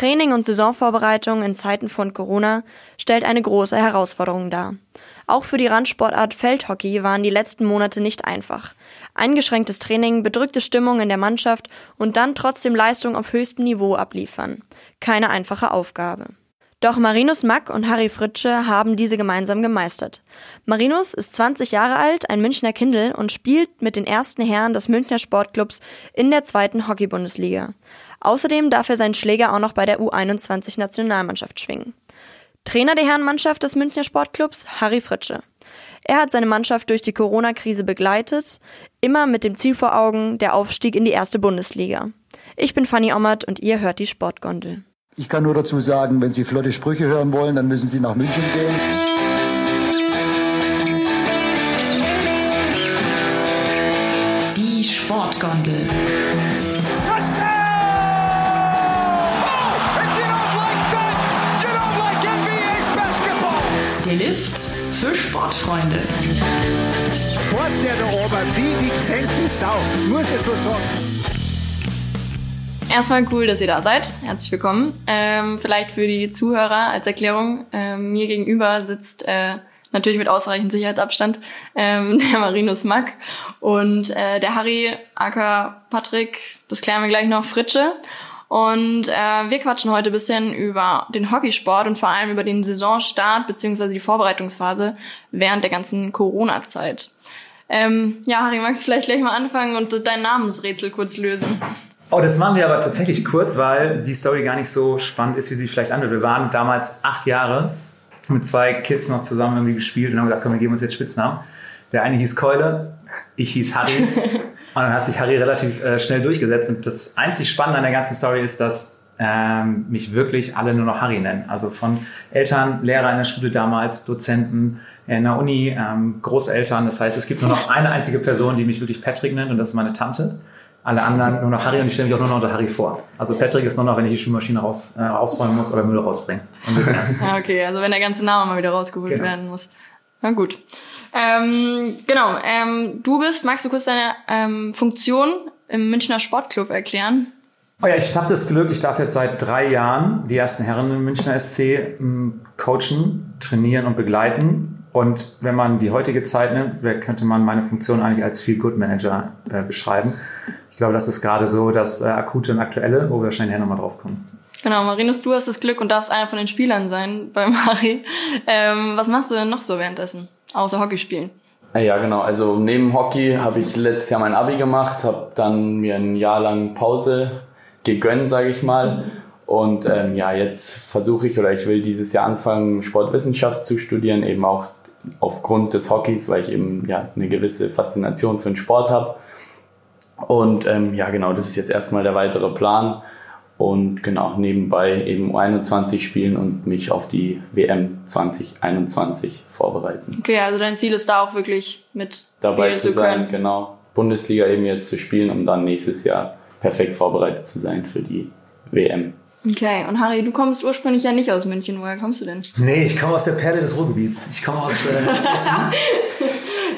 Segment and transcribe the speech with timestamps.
[0.00, 2.62] Training und Saisonvorbereitung in Zeiten von Corona
[2.96, 4.76] stellt eine große Herausforderung dar.
[5.26, 8.72] Auch für die Randsportart Feldhockey waren die letzten Monate nicht einfach.
[9.14, 11.68] Eingeschränktes Training, bedrückte Stimmung in der Mannschaft
[11.98, 14.62] und dann trotzdem Leistung auf höchstem Niveau abliefern.
[15.00, 16.28] Keine einfache Aufgabe.
[16.80, 20.22] Doch Marinus Mack und Harry Fritsche haben diese gemeinsam gemeistert.
[20.64, 24.88] Marinus ist 20 Jahre alt, ein Münchner Kindel und spielt mit den ersten Herren des
[24.88, 25.80] Münchner Sportclubs
[26.14, 27.74] in der zweiten Hockeybundesliga.
[28.20, 31.94] Außerdem darf er seinen Schläger auch noch bei der U21 Nationalmannschaft schwingen.
[32.64, 35.40] Trainer der Herrenmannschaft des Münchner Sportclubs Harry Fritsche.
[36.04, 38.58] Er hat seine Mannschaft durch die Corona-Krise begleitet,
[39.00, 42.10] immer mit dem Ziel vor Augen, der Aufstieg in die erste Bundesliga.
[42.56, 44.84] Ich bin Fanny Ommert und ihr hört die Sportgondel.
[45.16, 48.14] Ich kann nur dazu sagen, wenn Sie flotte Sprüche hören wollen, dann müssen Sie nach
[48.14, 48.74] München gehen.
[54.56, 56.19] Die Sportgondel.
[64.10, 64.58] Der Lift
[64.90, 66.00] für Sportfreunde.
[67.48, 69.76] Fort der da oben, wie die gesenkte Sau.
[70.08, 70.82] Muss ich so sagen.
[72.92, 74.12] Erstmal cool, dass ihr da seid.
[74.24, 74.92] Herzlich willkommen.
[75.06, 77.66] Ähm, vielleicht für die Zuhörer als Erklärung.
[77.70, 79.58] Ähm, mir gegenüber sitzt äh,
[79.92, 81.38] natürlich mit ausreichend Sicherheitsabstand
[81.76, 83.12] ähm, der Marinus Mack
[83.60, 87.92] und äh, der Harry Acker Patrick, das klären wir gleich noch, Fritsche.
[88.50, 92.64] Und äh, wir quatschen heute ein bisschen über den Hockeysport und vor allem über den
[92.64, 94.96] Saisonstart beziehungsweise die Vorbereitungsphase
[95.30, 97.12] während der ganzen Corona-Zeit.
[97.68, 101.62] Ähm, ja, Harry, magst du vielleicht gleich mal anfangen und dein Namensrätsel kurz lösen?
[102.10, 105.52] Oh, das machen wir aber tatsächlich kurz, weil die Story gar nicht so spannend ist,
[105.52, 106.10] wie sie vielleicht anhört.
[106.10, 107.70] Wir waren damals acht Jahre
[108.26, 110.94] mit zwei Kids noch zusammen irgendwie gespielt und haben gesagt, komm, wir geben uns jetzt
[110.94, 111.38] Spitznamen.
[111.92, 112.98] Der eine hieß Keule,
[113.36, 113.92] ich hieß Harry.
[114.74, 116.70] Und dann hat sich Harry relativ äh, schnell durchgesetzt.
[116.70, 120.86] Und das einzig Spannende an der ganzen Story ist, dass ähm, mich wirklich alle nur
[120.86, 121.44] noch Harry nennen.
[121.48, 126.86] Also von Eltern, Lehrer in der Schule damals, Dozenten, in der Uni, ähm, Großeltern.
[126.86, 129.58] Das heißt, es gibt nur noch eine einzige Person, die mich wirklich Patrick nennt und
[129.58, 130.38] das ist meine Tante.
[130.82, 133.02] Alle anderen nur noch Harry und ich stelle mich auch nur noch unter Harry vor.
[133.18, 135.98] Also Patrick ist nur noch, wenn ich die Spülmaschine raus, äh, rausräumen muss oder Müll
[135.98, 136.42] rausbringen.
[137.20, 139.24] ja, okay, also wenn der ganze Name mal wieder rausgeholt genau.
[139.24, 139.68] werden muss.
[140.22, 140.56] Na gut.
[141.12, 147.28] Ähm, genau, ähm, du bist, magst du kurz deine ähm, Funktion im Münchner Sportclub erklären?
[147.82, 150.90] Oh ja, ich habe das Glück, ich darf jetzt seit drei Jahren die ersten Herren
[150.90, 151.60] im Münchner SC
[151.98, 154.84] ähm, coachen, trainieren und begleiten.
[154.92, 159.62] Und wenn man die heutige Zeit nimmt, könnte man meine Funktion eigentlich als Feel-Good-Manager äh,
[159.62, 160.14] beschreiben.
[160.70, 163.78] Ich glaube, das ist gerade so das äh, Akute und Aktuelle, wo wir wahrscheinlich nochmal
[163.78, 164.28] drauf kommen.
[164.62, 168.04] Genau, Marinus, du hast das Glück und darfst einer von den Spielern sein beim Harry.
[168.46, 171.30] Ähm, was machst du denn noch so währenddessen, außer Hockey spielen?
[171.74, 172.20] Ja, genau.
[172.20, 176.40] Also neben Hockey habe ich letztes Jahr mein Abi gemacht, habe dann mir ein Jahr
[176.40, 177.42] lang Pause
[177.84, 179.04] gegönnt, sage ich mal.
[179.46, 184.22] Und ähm, ja, jetzt versuche ich oder ich will dieses Jahr anfangen, Sportwissenschaft zu studieren,
[184.22, 184.70] eben auch
[185.20, 189.14] aufgrund des Hockeys, weil ich eben ja eine gewisse Faszination für den Sport habe.
[190.26, 193.02] Und ähm, ja, genau, das ist jetzt erstmal der weitere Plan
[193.60, 200.16] und genau nebenbei eben U21 spielen und mich auf die WM 2021 vorbereiten.
[200.18, 203.30] Okay, also dein Ziel ist da auch wirklich mit dabei zu sein, können.
[203.30, 203.76] genau.
[203.92, 208.30] Bundesliga eben jetzt zu spielen, um dann nächstes Jahr perfekt vorbereitet zu sein für die
[208.70, 209.12] WM.
[209.44, 211.80] Okay, und Harry, du kommst ursprünglich ja nicht aus München.
[211.80, 212.42] Woher kommst du denn?
[212.56, 214.28] Nee, ich komme aus der Perle des Ruhrgebiets.
[214.32, 214.90] Ich komme aus äh,
[215.34, 215.54] Essen.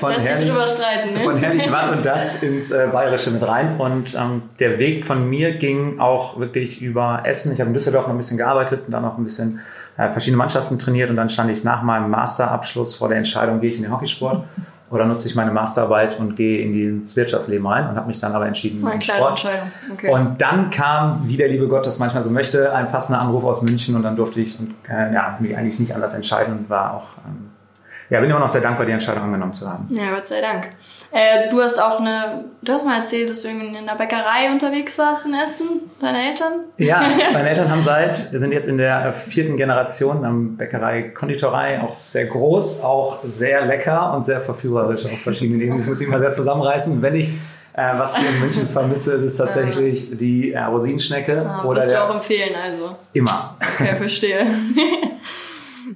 [0.03, 1.21] Von Lass herrlich, drüber streiten, ne?
[1.21, 3.81] Von herrlich Wann und Datt ins äh, Bayerische mit rein.
[3.81, 7.53] Und ähm, der Weg von mir ging auch wirklich über Essen.
[7.53, 9.61] Ich habe in Düsseldorf noch ein bisschen gearbeitet und dann noch ein bisschen
[9.97, 11.09] äh, verschiedene Mannschaften trainiert.
[11.09, 14.45] Und dann stand ich nach meinem Masterabschluss vor der Entscheidung, gehe ich in den Hockeysport
[14.91, 18.33] oder nutze ich meine Masterarbeit und gehe in ins Wirtschaftsleben rein und habe mich dann
[18.33, 19.31] aber entschieden Eine kleine Sport.
[19.31, 19.69] Entscheidung.
[19.93, 20.11] Okay.
[20.11, 23.63] Und dann kam, wie der liebe Gott das manchmal so möchte, ein passender Anruf aus
[23.63, 24.59] München und dann durfte ich
[24.91, 27.52] äh, ja, mich eigentlich nicht anders entscheiden und war auch ähm,
[28.13, 29.89] ja, bin immer noch sehr dankbar, die Entscheidung angenommen zu haben.
[29.89, 30.69] Ja, Gott sei Dank.
[31.13, 34.99] Äh, du hast auch eine, du hast mal erzählt, dass du in einer Bäckerei unterwegs
[34.99, 36.65] warst in Essen, deine Eltern?
[36.77, 37.01] Ja,
[37.33, 41.95] meine Eltern haben seit, wir sind jetzt in der vierten Generation am Bäckerei Konditorei, auch
[41.95, 45.81] sehr groß, auch sehr lecker und sehr verführerisch auf verschiedenen Ebenen.
[45.81, 47.01] Ich muss mich mal sehr zusammenreißen.
[47.01, 47.33] Wenn ich
[47.75, 50.17] äh, was ich in München vermisse, ist es tatsächlich ja.
[50.17, 51.47] die äh, Rosinenschnecke.
[51.49, 52.95] Ah, oder du auch empfehlen, also?
[53.15, 53.57] Immer.
[53.59, 54.47] Okay, verstehe.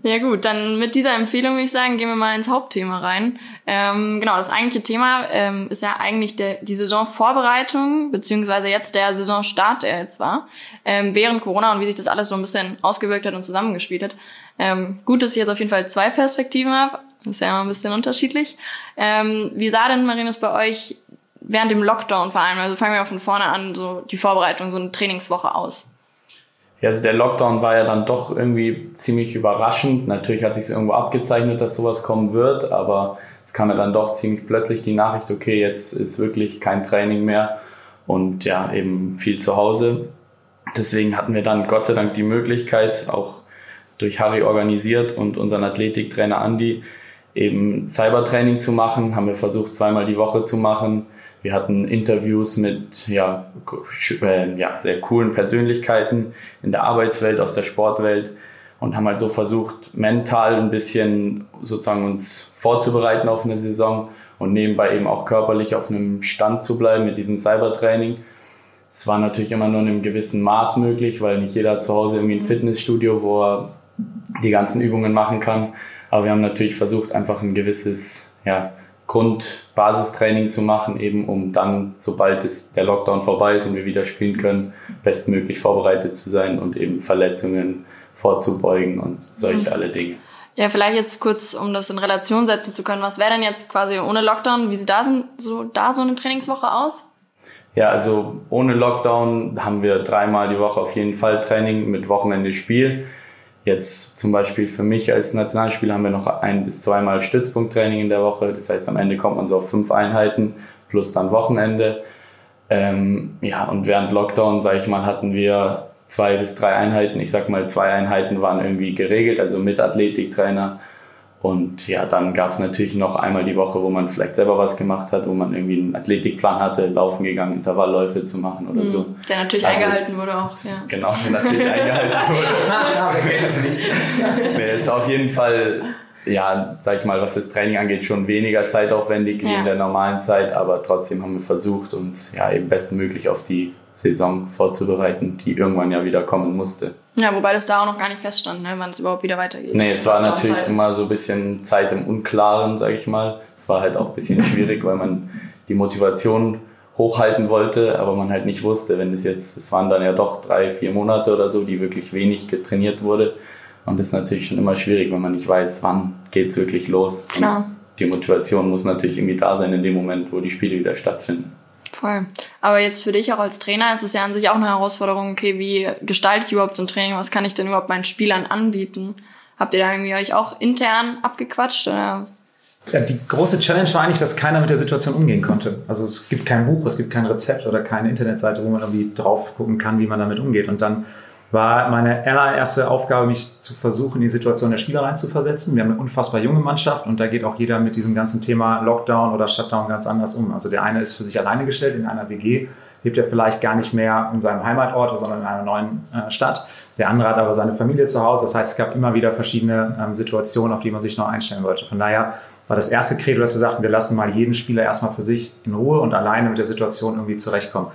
[0.03, 3.39] Ja gut, dann mit dieser Empfehlung würde ich sagen, gehen wir mal ins Hauptthema rein.
[3.67, 9.15] Ähm, genau, das eigentliche Thema ähm, ist ja eigentlich der, die Saisonvorbereitung, beziehungsweise jetzt der
[9.15, 10.49] Saisonstart, der jetzt war,
[10.85, 14.03] ähm, während Corona und wie sich das alles so ein bisschen ausgewirkt hat und zusammengespielt
[14.03, 14.17] hat.
[14.59, 16.99] Ähm, gut, dass ich jetzt auf jeden Fall zwei Perspektiven habe.
[17.25, 18.57] Das ist ja immer ein bisschen unterschiedlich.
[18.97, 20.97] Ähm, wie sah denn, Marinus, bei euch
[21.41, 24.71] während dem Lockdown vor allem, also fangen wir mal von vorne an, so die Vorbereitung,
[24.71, 25.91] so eine Trainingswoche aus?
[26.81, 30.07] Ja, also der Lockdown war ja dann doch irgendwie ziemlich überraschend.
[30.09, 34.13] Natürlich hat sich irgendwo abgezeichnet, dass sowas kommen wird, aber es kam ja dann doch
[34.13, 37.59] ziemlich plötzlich die Nachricht, okay, jetzt ist wirklich kein Training mehr
[38.07, 40.09] und ja, eben viel zu Hause.
[40.77, 43.43] Deswegen hatten wir dann Gott sei Dank die Möglichkeit, auch
[43.99, 46.83] durch Harry organisiert und unseren Athletiktrainer Andy,
[47.35, 49.17] eben Cybertraining zu machen.
[49.17, 51.07] Haben wir versucht, zweimal die Woche zu machen
[51.47, 53.47] wir hatten Interviews mit ja,
[54.21, 56.35] äh, ja, sehr coolen Persönlichkeiten
[56.65, 58.33] in der Arbeitswelt, aus der Sportwelt
[58.81, 64.09] und haben halt so versucht, mental ein bisschen sozusagen uns vorzubereiten auf eine Saison
[64.41, 68.17] und nebenbei eben auch körperlich auf einem Stand zu bleiben mit diesem Cybertraining.
[68.91, 72.17] Es war natürlich immer nur in einem gewissen Maß möglich, weil nicht jeder zu Hause
[72.17, 73.71] irgendwie ein Fitnessstudio, wo er
[74.43, 75.75] die ganzen Übungen machen kann.
[76.11, 78.73] Aber wir haben natürlich versucht, einfach ein gewisses ja,
[79.07, 84.05] Grundbasistraining zu machen, eben um dann, sobald es, der Lockdown vorbei ist und wir wieder
[84.05, 84.73] spielen können,
[85.03, 89.73] bestmöglich vorbereitet zu sein und eben Verletzungen vorzubeugen und solche mhm.
[89.73, 90.17] alle Dinge.
[90.57, 93.03] Ja, vielleicht jetzt kurz, um das in Relation setzen zu können.
[93.03, 94.71] Was wäre denn jetzt quasi ohne Lockdown?
[94.71, 95.05] Wie sieht da,
[95.37, 97.13] so, da so eine Trainingswoche aus?
[97.75, 102.55] Ja, also ohne Lockdown haben wir dreimal die Woche auf jeden Fall Training mit Wochenende
[102.55, 103.07] Spiel.
[103.67, 108.09] Jetzt zum Beispiel für mich als Nationalspieler haben wir noch ein bis zweimal Stützpunkttraining in
[108.09, 108.53] der Woche.
[108.53, 110.55] Das heißt, am Ende kommt man so auf fünf Einheiten
[110.89, 112.05] plus dann Wochenende.
[112.71, 117.19] Ähm, ja, und während Lockdown, sage ich mal, hatten wir zwei bis drei Einheiten.
[117.19, 120.79] Ich sag mal, zwei Einheiten waren irgendwie geregelt, also mit Athletiktrainer
[121.47, 124.77] und ja, dann gab es natürlich noch einmal die Woche, wo man vielleicht selber was
[124.77, 128.89] gemacht hat, wo man irgendwie einen Athletikplan hatte, laufen gegangen, Intervallläufe zu machen oder mhm.
[128.89, 129.07] so.
[129.29, 130.73] Der natürlich also eingehalten es, wurde auch, ja.
[130.89, 132.49] Genau, der natürlich eingehalten wurde.
[134.57, 135.83] nee, ist auf jeden Fall,
[136.25, 139.49] ja, sag ich mal, was das Training angeht, schon weniger zeitaufwendig ja.
[139.49, 143.45] wie in der normalen Zeit, aber trotzdem haben wir versucht, uns ja eben bestmöglich auf
[143.45, 146.95] die Saison vorzubereiten, die irgendwann ja wieder kommen musste.
[147.15, 149.75] Ja, wobei das da auch noch gar nicht feststand, ne, wann es überhaupt wieder weitergeht.
[149.75, 150.69] Nee, es war natürlich Zeit.
[150.69, 153.41] immer so ein bisschen Zeit im Unklaren, sage ich mal.
[153.57, 155.31] Es war halt auch ein bisschen schwierig, weil man
[155.69, 156.61] die Motivation
[156.99, 160.43] hochhalten wollte, aber man halt nicht wusste, wenn es jetzt, es waren dann ja doch
[160.43, 163.35] drei, vier Monate oder so, die wirklich wenig getrainiert wurde.
[163.87, 167.29] Und das ist natürlich schon immer schwierig, wenn man nicht weiß, wann geht's wirklich los.
[167.29, 167.57] Klar.
[167.57, 170.97] Und die Motivation muss natürlich irgendwie da sein in dem Moment, wo die Spiele wieder
[170.97, 171.53] stattfinden.
[171.99, 172.27] Voll.
[172.61, 175.33] Aber jetzt für dich auch als Trainer ist es ja an sich auch eine Herausforderung,
[175.33, 177.17] okay, wie gestalte ich überhaupt so ein Training?
[177.17, 179.15] Was kann ich denn überhaupt meinen Spielern anbieten?
[179.59, 181.89] Habt ihr da irgendwie euch auch intern abgequatscht?
[181.89, 182.27] Oder?
[182.93, 185.85] Ja, die große Challenge war eigentlich, dass keiner mit der Situation umgehen konnte.
[185.89, 189.13] Also es gibt kein Buch, es gibt kein Rezept oder keine Internetseite, wo man irgendwie
[189.15, 190.69] drauf gucken kann, wie man damit umgeht.
[190.69, 191.07] Und dann
[191.53, 195.77] war meine allererste Aufgabe, mich zu versuchen, in die Situation der Spieler reinzuversetzen.
[195.77, 198.83] Wir haben eine unfassbar junge Mannschaft und da geht auch jeder mit diesem ganzen Thema
[198.83, 200.53] Lockdown oder Shutdown ganz anders um.
[200.53, 202.69] Also der eine ist für sich alleine gestellt in einer WG,
[203.05, 206.67] lebt ja vielleicht gar nicht mehr in seinem Heimatort, sondern in einer neuen äh, Stadt.
[206.99, 208.45] Der andere hat aber seine Familie zu Hause.
[208.45, 211.63] Das heißt, es gab immer wieder verschiedene ähm, Situationen, auf die man sich noch einstellen
[211.63, 211.85] wollte.
[211.85, 212.35] Von daher
[212.67, 215.55] war das erste Credo, dass wir sagten, wir lassen mal jeden Spieler erstmal für sich
[215.65, 217.89] in Ruhe und alleine mit der Situation irgendwie zurechtkommen.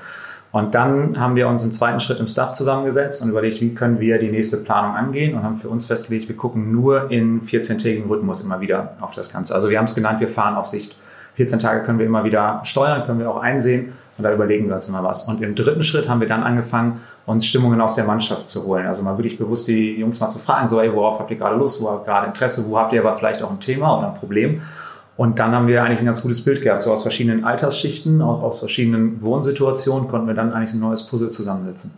[0.52, 4.00] Und dann haben wir uns im zweiten Schritt im Staff zusammengesetzt und überlegt, wie können
[4.02, 8.10] wir die nächste Planung angehen und haben für uns festgelegt, wir gucken nur in 14-tägigen
[8.10, 9.56] Rhythmus immer wieder auf das Ganze.
[9.56, 10.98] Also wir haben es genannt, wir fahren auf Sicht.
[11.36, 14.76] 14 Tage können wir immer wieder steuern, können wir auch einsehen und da überlegen wir
[14.76, 15.28] uns immer was.
[15.30, 18.86] Und im dritten Schritt haben wir dann angefangen, uns Stimmungen aus der Mannschaft zu holen.
[18.88, 21.56] Also mal wirklich bewusst die Jungs mal zu fragen, so, ey, worauf habt ihr gerade
[21.56, 24.10] Lust, wo habt ihr gerade Interesse, wo habt ihr aber vielleicht auch ein Thema oder
[24.10, 24.62] ein Problem?
[25.22, 26.82] Und dann haben wir eigentlich ein ganz gutes Bild gehabt.
[26.82, 31.30] So aus verschiedenen Altersschichten, auch aus verschiedenen Wohnsituationen konnten wir dann eigentlich ein neues Puzzle
[31.30, 31.94] zusammensetzen.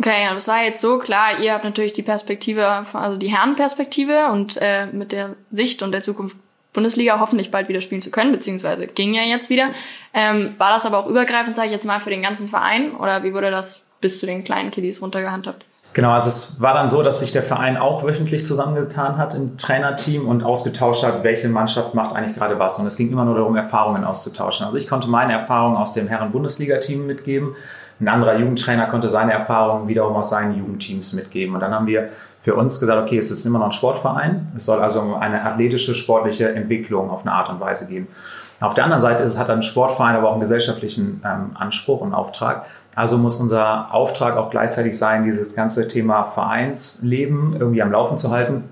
[0.00, 1.38] Okay, ja, das war jetzt so klar.
[1.38, 6.02] Ihr habt natürlich die Perspektive, also die Herrenperspektive und äh, mit der Sicht und der
[6.02, 6.36] Zukunft
[6.72, 9.68] Bundesliga hoffentlich bald wieder spielen zu können, beziehungsweise ging ja jetzt wieder.
[10.12, 13.22] Ähm, war das aber auch übergreifend, sage ich jetzt mal, für den ganzen Verein oder
[13.22, 15.64] wie wurde das bis zu den kleinen Kiddies runtergehandhabt?
[15.94, 19.56] Genau, also es war dann so, dass sich der Verein auch wöchentlich zusammengetan hat im
[19.56, 22.80] Trainerteam und ausgetauscht hat, welche Mannschaft macht eigentlich gerade was.
[22.80, 24.66] Und es ging immer nur darum, Erfahrungen auszutauschen.
[24.66, 27.54] Also ich konnte meine Erfahrungen aus dem Herren-Bundesliga-Team mitgeben.
[28.00, 31.54] Ein anderer Jugendtrainer konnte seine Erfahrungen wiederum aus seinen Jugendteams mitgeben.
[31.54, 32.08] Und dann haben wir
[32.42, 34.48] für uns gesagt, okay, es ist immer noch ein Sportverein.
[34.56, 38.08] Es soll also eine athletische, sportliche Entwicklung auf eine Art und Weise geben.
[38.60, 42.14] Auf der anderen Seite ist, hat ein Sportverein aber auch einen gesellschaftlichen ähm, Anspruch und
[42.14, 42.66] Auftrag.
[42.94, 48.30] Also muss unser Auftrag auch gleichzeitig sein, dieses ganze Thema Vereinsleben irgendwie am Laufen zu
[48.30, 48.64] halten.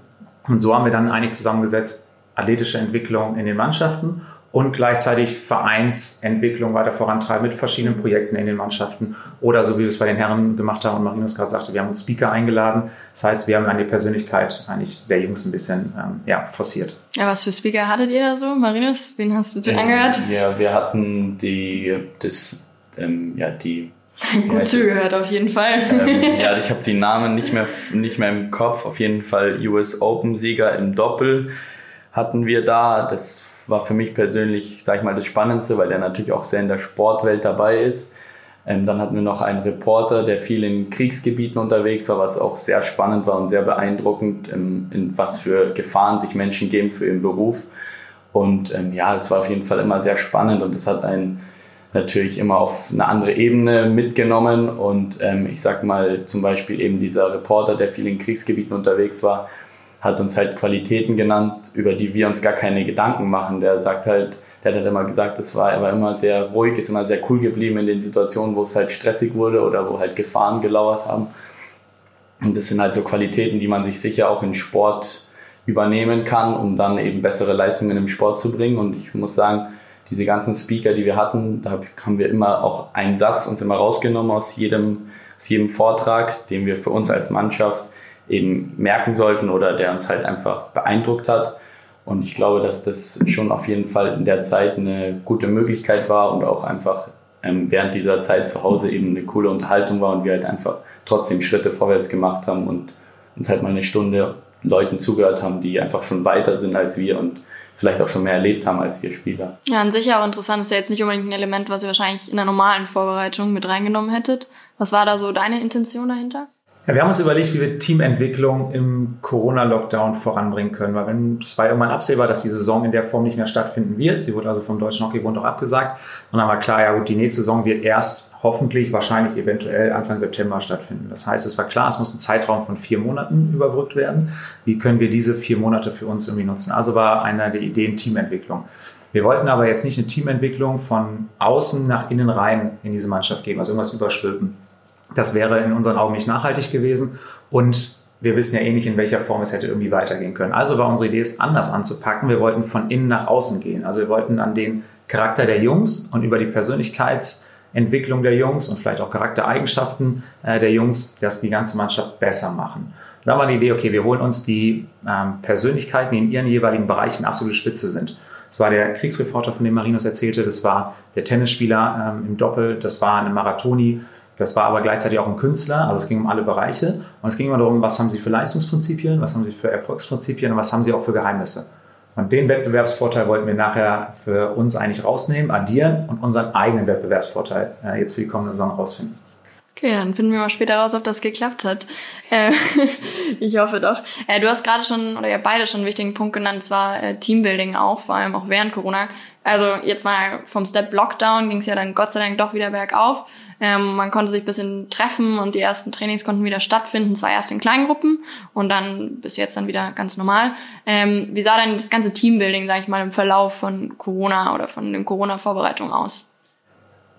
[0.47, 6.75] Und so haben wir dann eigentlich zusammengesetzt, athletische Entwicklung in den Mannschaften und gleichzeitig Vereinsentwicklung
[6.75, 10.17] weiter vorantreiben mit verschiedenen Projekten in den Mannschaften oder so wie wir es bei den
[10.17, 12.91] Herren gemacht haben und Marinus gerade sagte, wir haben uns Speaker eingeladen.
[13.13, 17.01] Das heißt, wir haben an die Persönlichkeit eigentlich der Jungs ein bisschen ähm, ja, forciert.
[17.17, 18.55] Ja, was für Speaker hattet ihr da so?
[18.55, 20.21] Marinus, wen hast du dir ähm, angehört?
[20.31, 23.91] Ja, wir hatten die, das, ähm, ja, die
[24.49, 25.83] Gut zugehört auf jeden Fall.
[25.91, 28.87] Ähm, ja, ich habe die Namen nicht mehr, nicht mehr im Kopf.
[28.87, 31.51] Auf jeden Fall US Open Sieger im Doppel
[32.13, 33.09] hatten wir da.
[33.09, 36.61] Das war für mich persönlich, sag ich mal, das Spannendste, weil der natürlich auch sehr
[36.61, 38.15] in der Sportwelt dabei ist.
[38.65, 42.57] Ähm, dann hatten wir noch einen Reporter, der viel in Kriegsgebieten unterwegs war, was auch
[42.59, 47.07] sehr spannend war und sehr beeindruckend, ähm, in was für Gefahren sich Menschen geben für
[47.07, 47.67] ihren Beruf.
[48.33, 51.41] Und ähm, ja, es war auf jeden Fall immer sehr spannend und es hat einen
[51.93, 54.69] natürlich immer auf eine andere Ebene mitgenommen.
[54.69, 59.23] Und ähm, ich sag mal, zum Beispiel eben dieser Reporter, der viel in Kriegsgebieten unterwegs
[59.23, 59.49] war,
[60.01, 63.61] hat uns halt Qualitäten genannt, über die wir uns gar keine Gedanken machen.
[63.61, 66.77] Der sagt halt, der hat halt immer gesagt, es war, er war immer sehr ruhig,
[66.79, 69.99] ist immer sehr cool geblieben in den Situationen, wo es halt stressig wurde oder wo
[69.99, 71.29] halt Gefahren gelauert haben.
[72.43, 75.29] Und das sind halt so Qualitäten, die man sich sicher auch in Sport
[75.67, 78.79] übernehmen kann, um dann eben bessere Leistungen im Sport zu bringen.
[78.79, 79.69] Und ich muss sagen,
[80.13, 83.77] diese ganzen Speaker, die wir hatten, da haben wir immer auch einen Satz uns immer
[83.77, 87.89] rausgenommen aus jedem, aus jedem Vortrag, den wir für uns als Mannschaft
[88.29, 91.57] eben merken sollten oder der uns halt einfach beeindruckt hat.
[92.05, 96.11] Und ich glaube, dass das schon auf jeden Fall in der Zeit eine gute Möglichkeit
[96.11, 97.09] war und auch einfach
[97.43, 100.77] ähm, während dieser Zeit zu Hause eben eine coole Unterhaltung war und wir halt einfach
[101.07, 102.93] trotzdem Schritte vorwärts gemacht haben und
[103.35, 107.19] uns halt mal eine Stunde Leuten zugehört haben, die einfach schon weiter sind als wir
[107.19, 107.41] und
[107.75, 109.59] vielleicht auch schon mehr erlebt haben als wir Spieler.
[109.67, 112.31] Ja, an sich auch interessant ist ja jetzt nicht unbedingt ein Element, was ihr wahrscheinlich
[112.31, 114.47] in der normalen Vorbereitung mit reingenommen hättet.
[114.79, 116.49] Was war da so deine Intention dahinter?
[116.87, 121.57] Ja, wir haben uns überlegt, wie wir Teamentwicklung im Corona-Lockdown voranbringen können, weil wenn, es
[121.57, 124.21] war irgendwann absehbar, dass die Saison in der Form nicht mehr stattfinden wird.
[124.21, 126.01] Sie wurde also vom Deutschen Hockeybund auch abgesagt.
[126.33, 130.19] Und dann war klar, ja gut, die nächste Saison wird erst hoffentlich, wahrscheinlich, eventuell Anfang
[130.19, 131.07] September stattfinden.
[131.11, 134.33] Das heißt, es war klar, es muss ein Zeitraum von vier Monaten überbrückt werden.
[134.65, 136.73] Wie können wir diese vier Monate für uns irgendwie nutzen?
[136.73, 138.65] Also war einer der Ideen Teamentwicklung.
[139.13, 143.45] Wir wollten aber jetzt nicht eine Teamentwicklung von außen nach innen rein in diese Mannschaft
[143.45, 144.57] geben, also irgendwas überstülpen.
[145.15, 147.19] Das wäre in unseren Augen nicht nachhaltig gewesen
[147.51, 150.53] und wir wissen ja eh nicht, in welcher Form es hätte irgendwie weitergehen können.
[150.53, 152.29] Also war unsere Idee, es anders anzupacken.
[152.29, 153.85] Wir wollten von innen nach außen gehen.
[153.85, 156.47] Also wir wollten an den Charakter der Jungs und über die
[157.73, 162.53] Persönlichkeitsentwicklung der Jungs und vielleicht auch Charaktereigenschaften äh, der Jungs, das die ganze Mannschaft besser
[162.53, 162.93] machen.
[163.25, 166.47] Und da war die Idee, okay, wir holen uns die ähm, Persönlichkeiten, die in ihren
[166.47, 168.19] jeweiligen Bereichen absolute Spitze sind.
[168.51, 172.79] Das war der Kriegsreporter, von dem Marinus erzählte, das war der Tennisspieler ähm, im Doppel,
[172.79, 174.03] das war eine Marathoni,
[174.37, 177.01] das war aber gleichzeitig auch ein Künstler, also es ging um alle Bereiche.
[177.23, 180.53] Und es ging immer darum, was haben sie für Leistungsprinzipien, was haben sie für Erfolgsprinzipien
[180.53, 181.67] und was haben sie auch für Geheimnisse.
[182.15, 187.73] Und den Wettbewerbsvorteil wollten wir nachher für uns eigentlich rausnehmen, addieren und unseren eigenen Wettbewerbsvorteil
[187.85, 189.19] äh, jetzt für die kommende Saison rausfinden.
[189.75, 191.87] Okay, dann finden wir mal später raus, ob das geklappt hat.
[192.31, 192.53] Äh,
[193.41, 194.03] ich hoffe doch.
[194.29, 197.19] Äh, du hast gerade schon, oder ja beide schon einen wichtigen Punkt genannt, zwar äh,
[197.19, 199.09] Teambuilding auch, vor allem auch während Corona.
[199.45, 202.71] Also jetzt mal vom Step Lockdown ging es ja dann Gott sei Dank doch wieder
[202.71, 203.27] bergauf.
[203.61, 207.31] Ähm, man konnte sich ein bisschen treffen und die ersten Trainings konnten wieder stattfinden, zwar
[207.31, 210.53] erst in Kleingruppen und dann bis jetzt dann wieder ganz normal.
[210.87, 214.69] Ähm, wie sah denn das ganze Teambuilding, sage ich mal, im Verlauf von Corona oder
[214.69, 216.33] von den Corona-Vorbereitungen aus?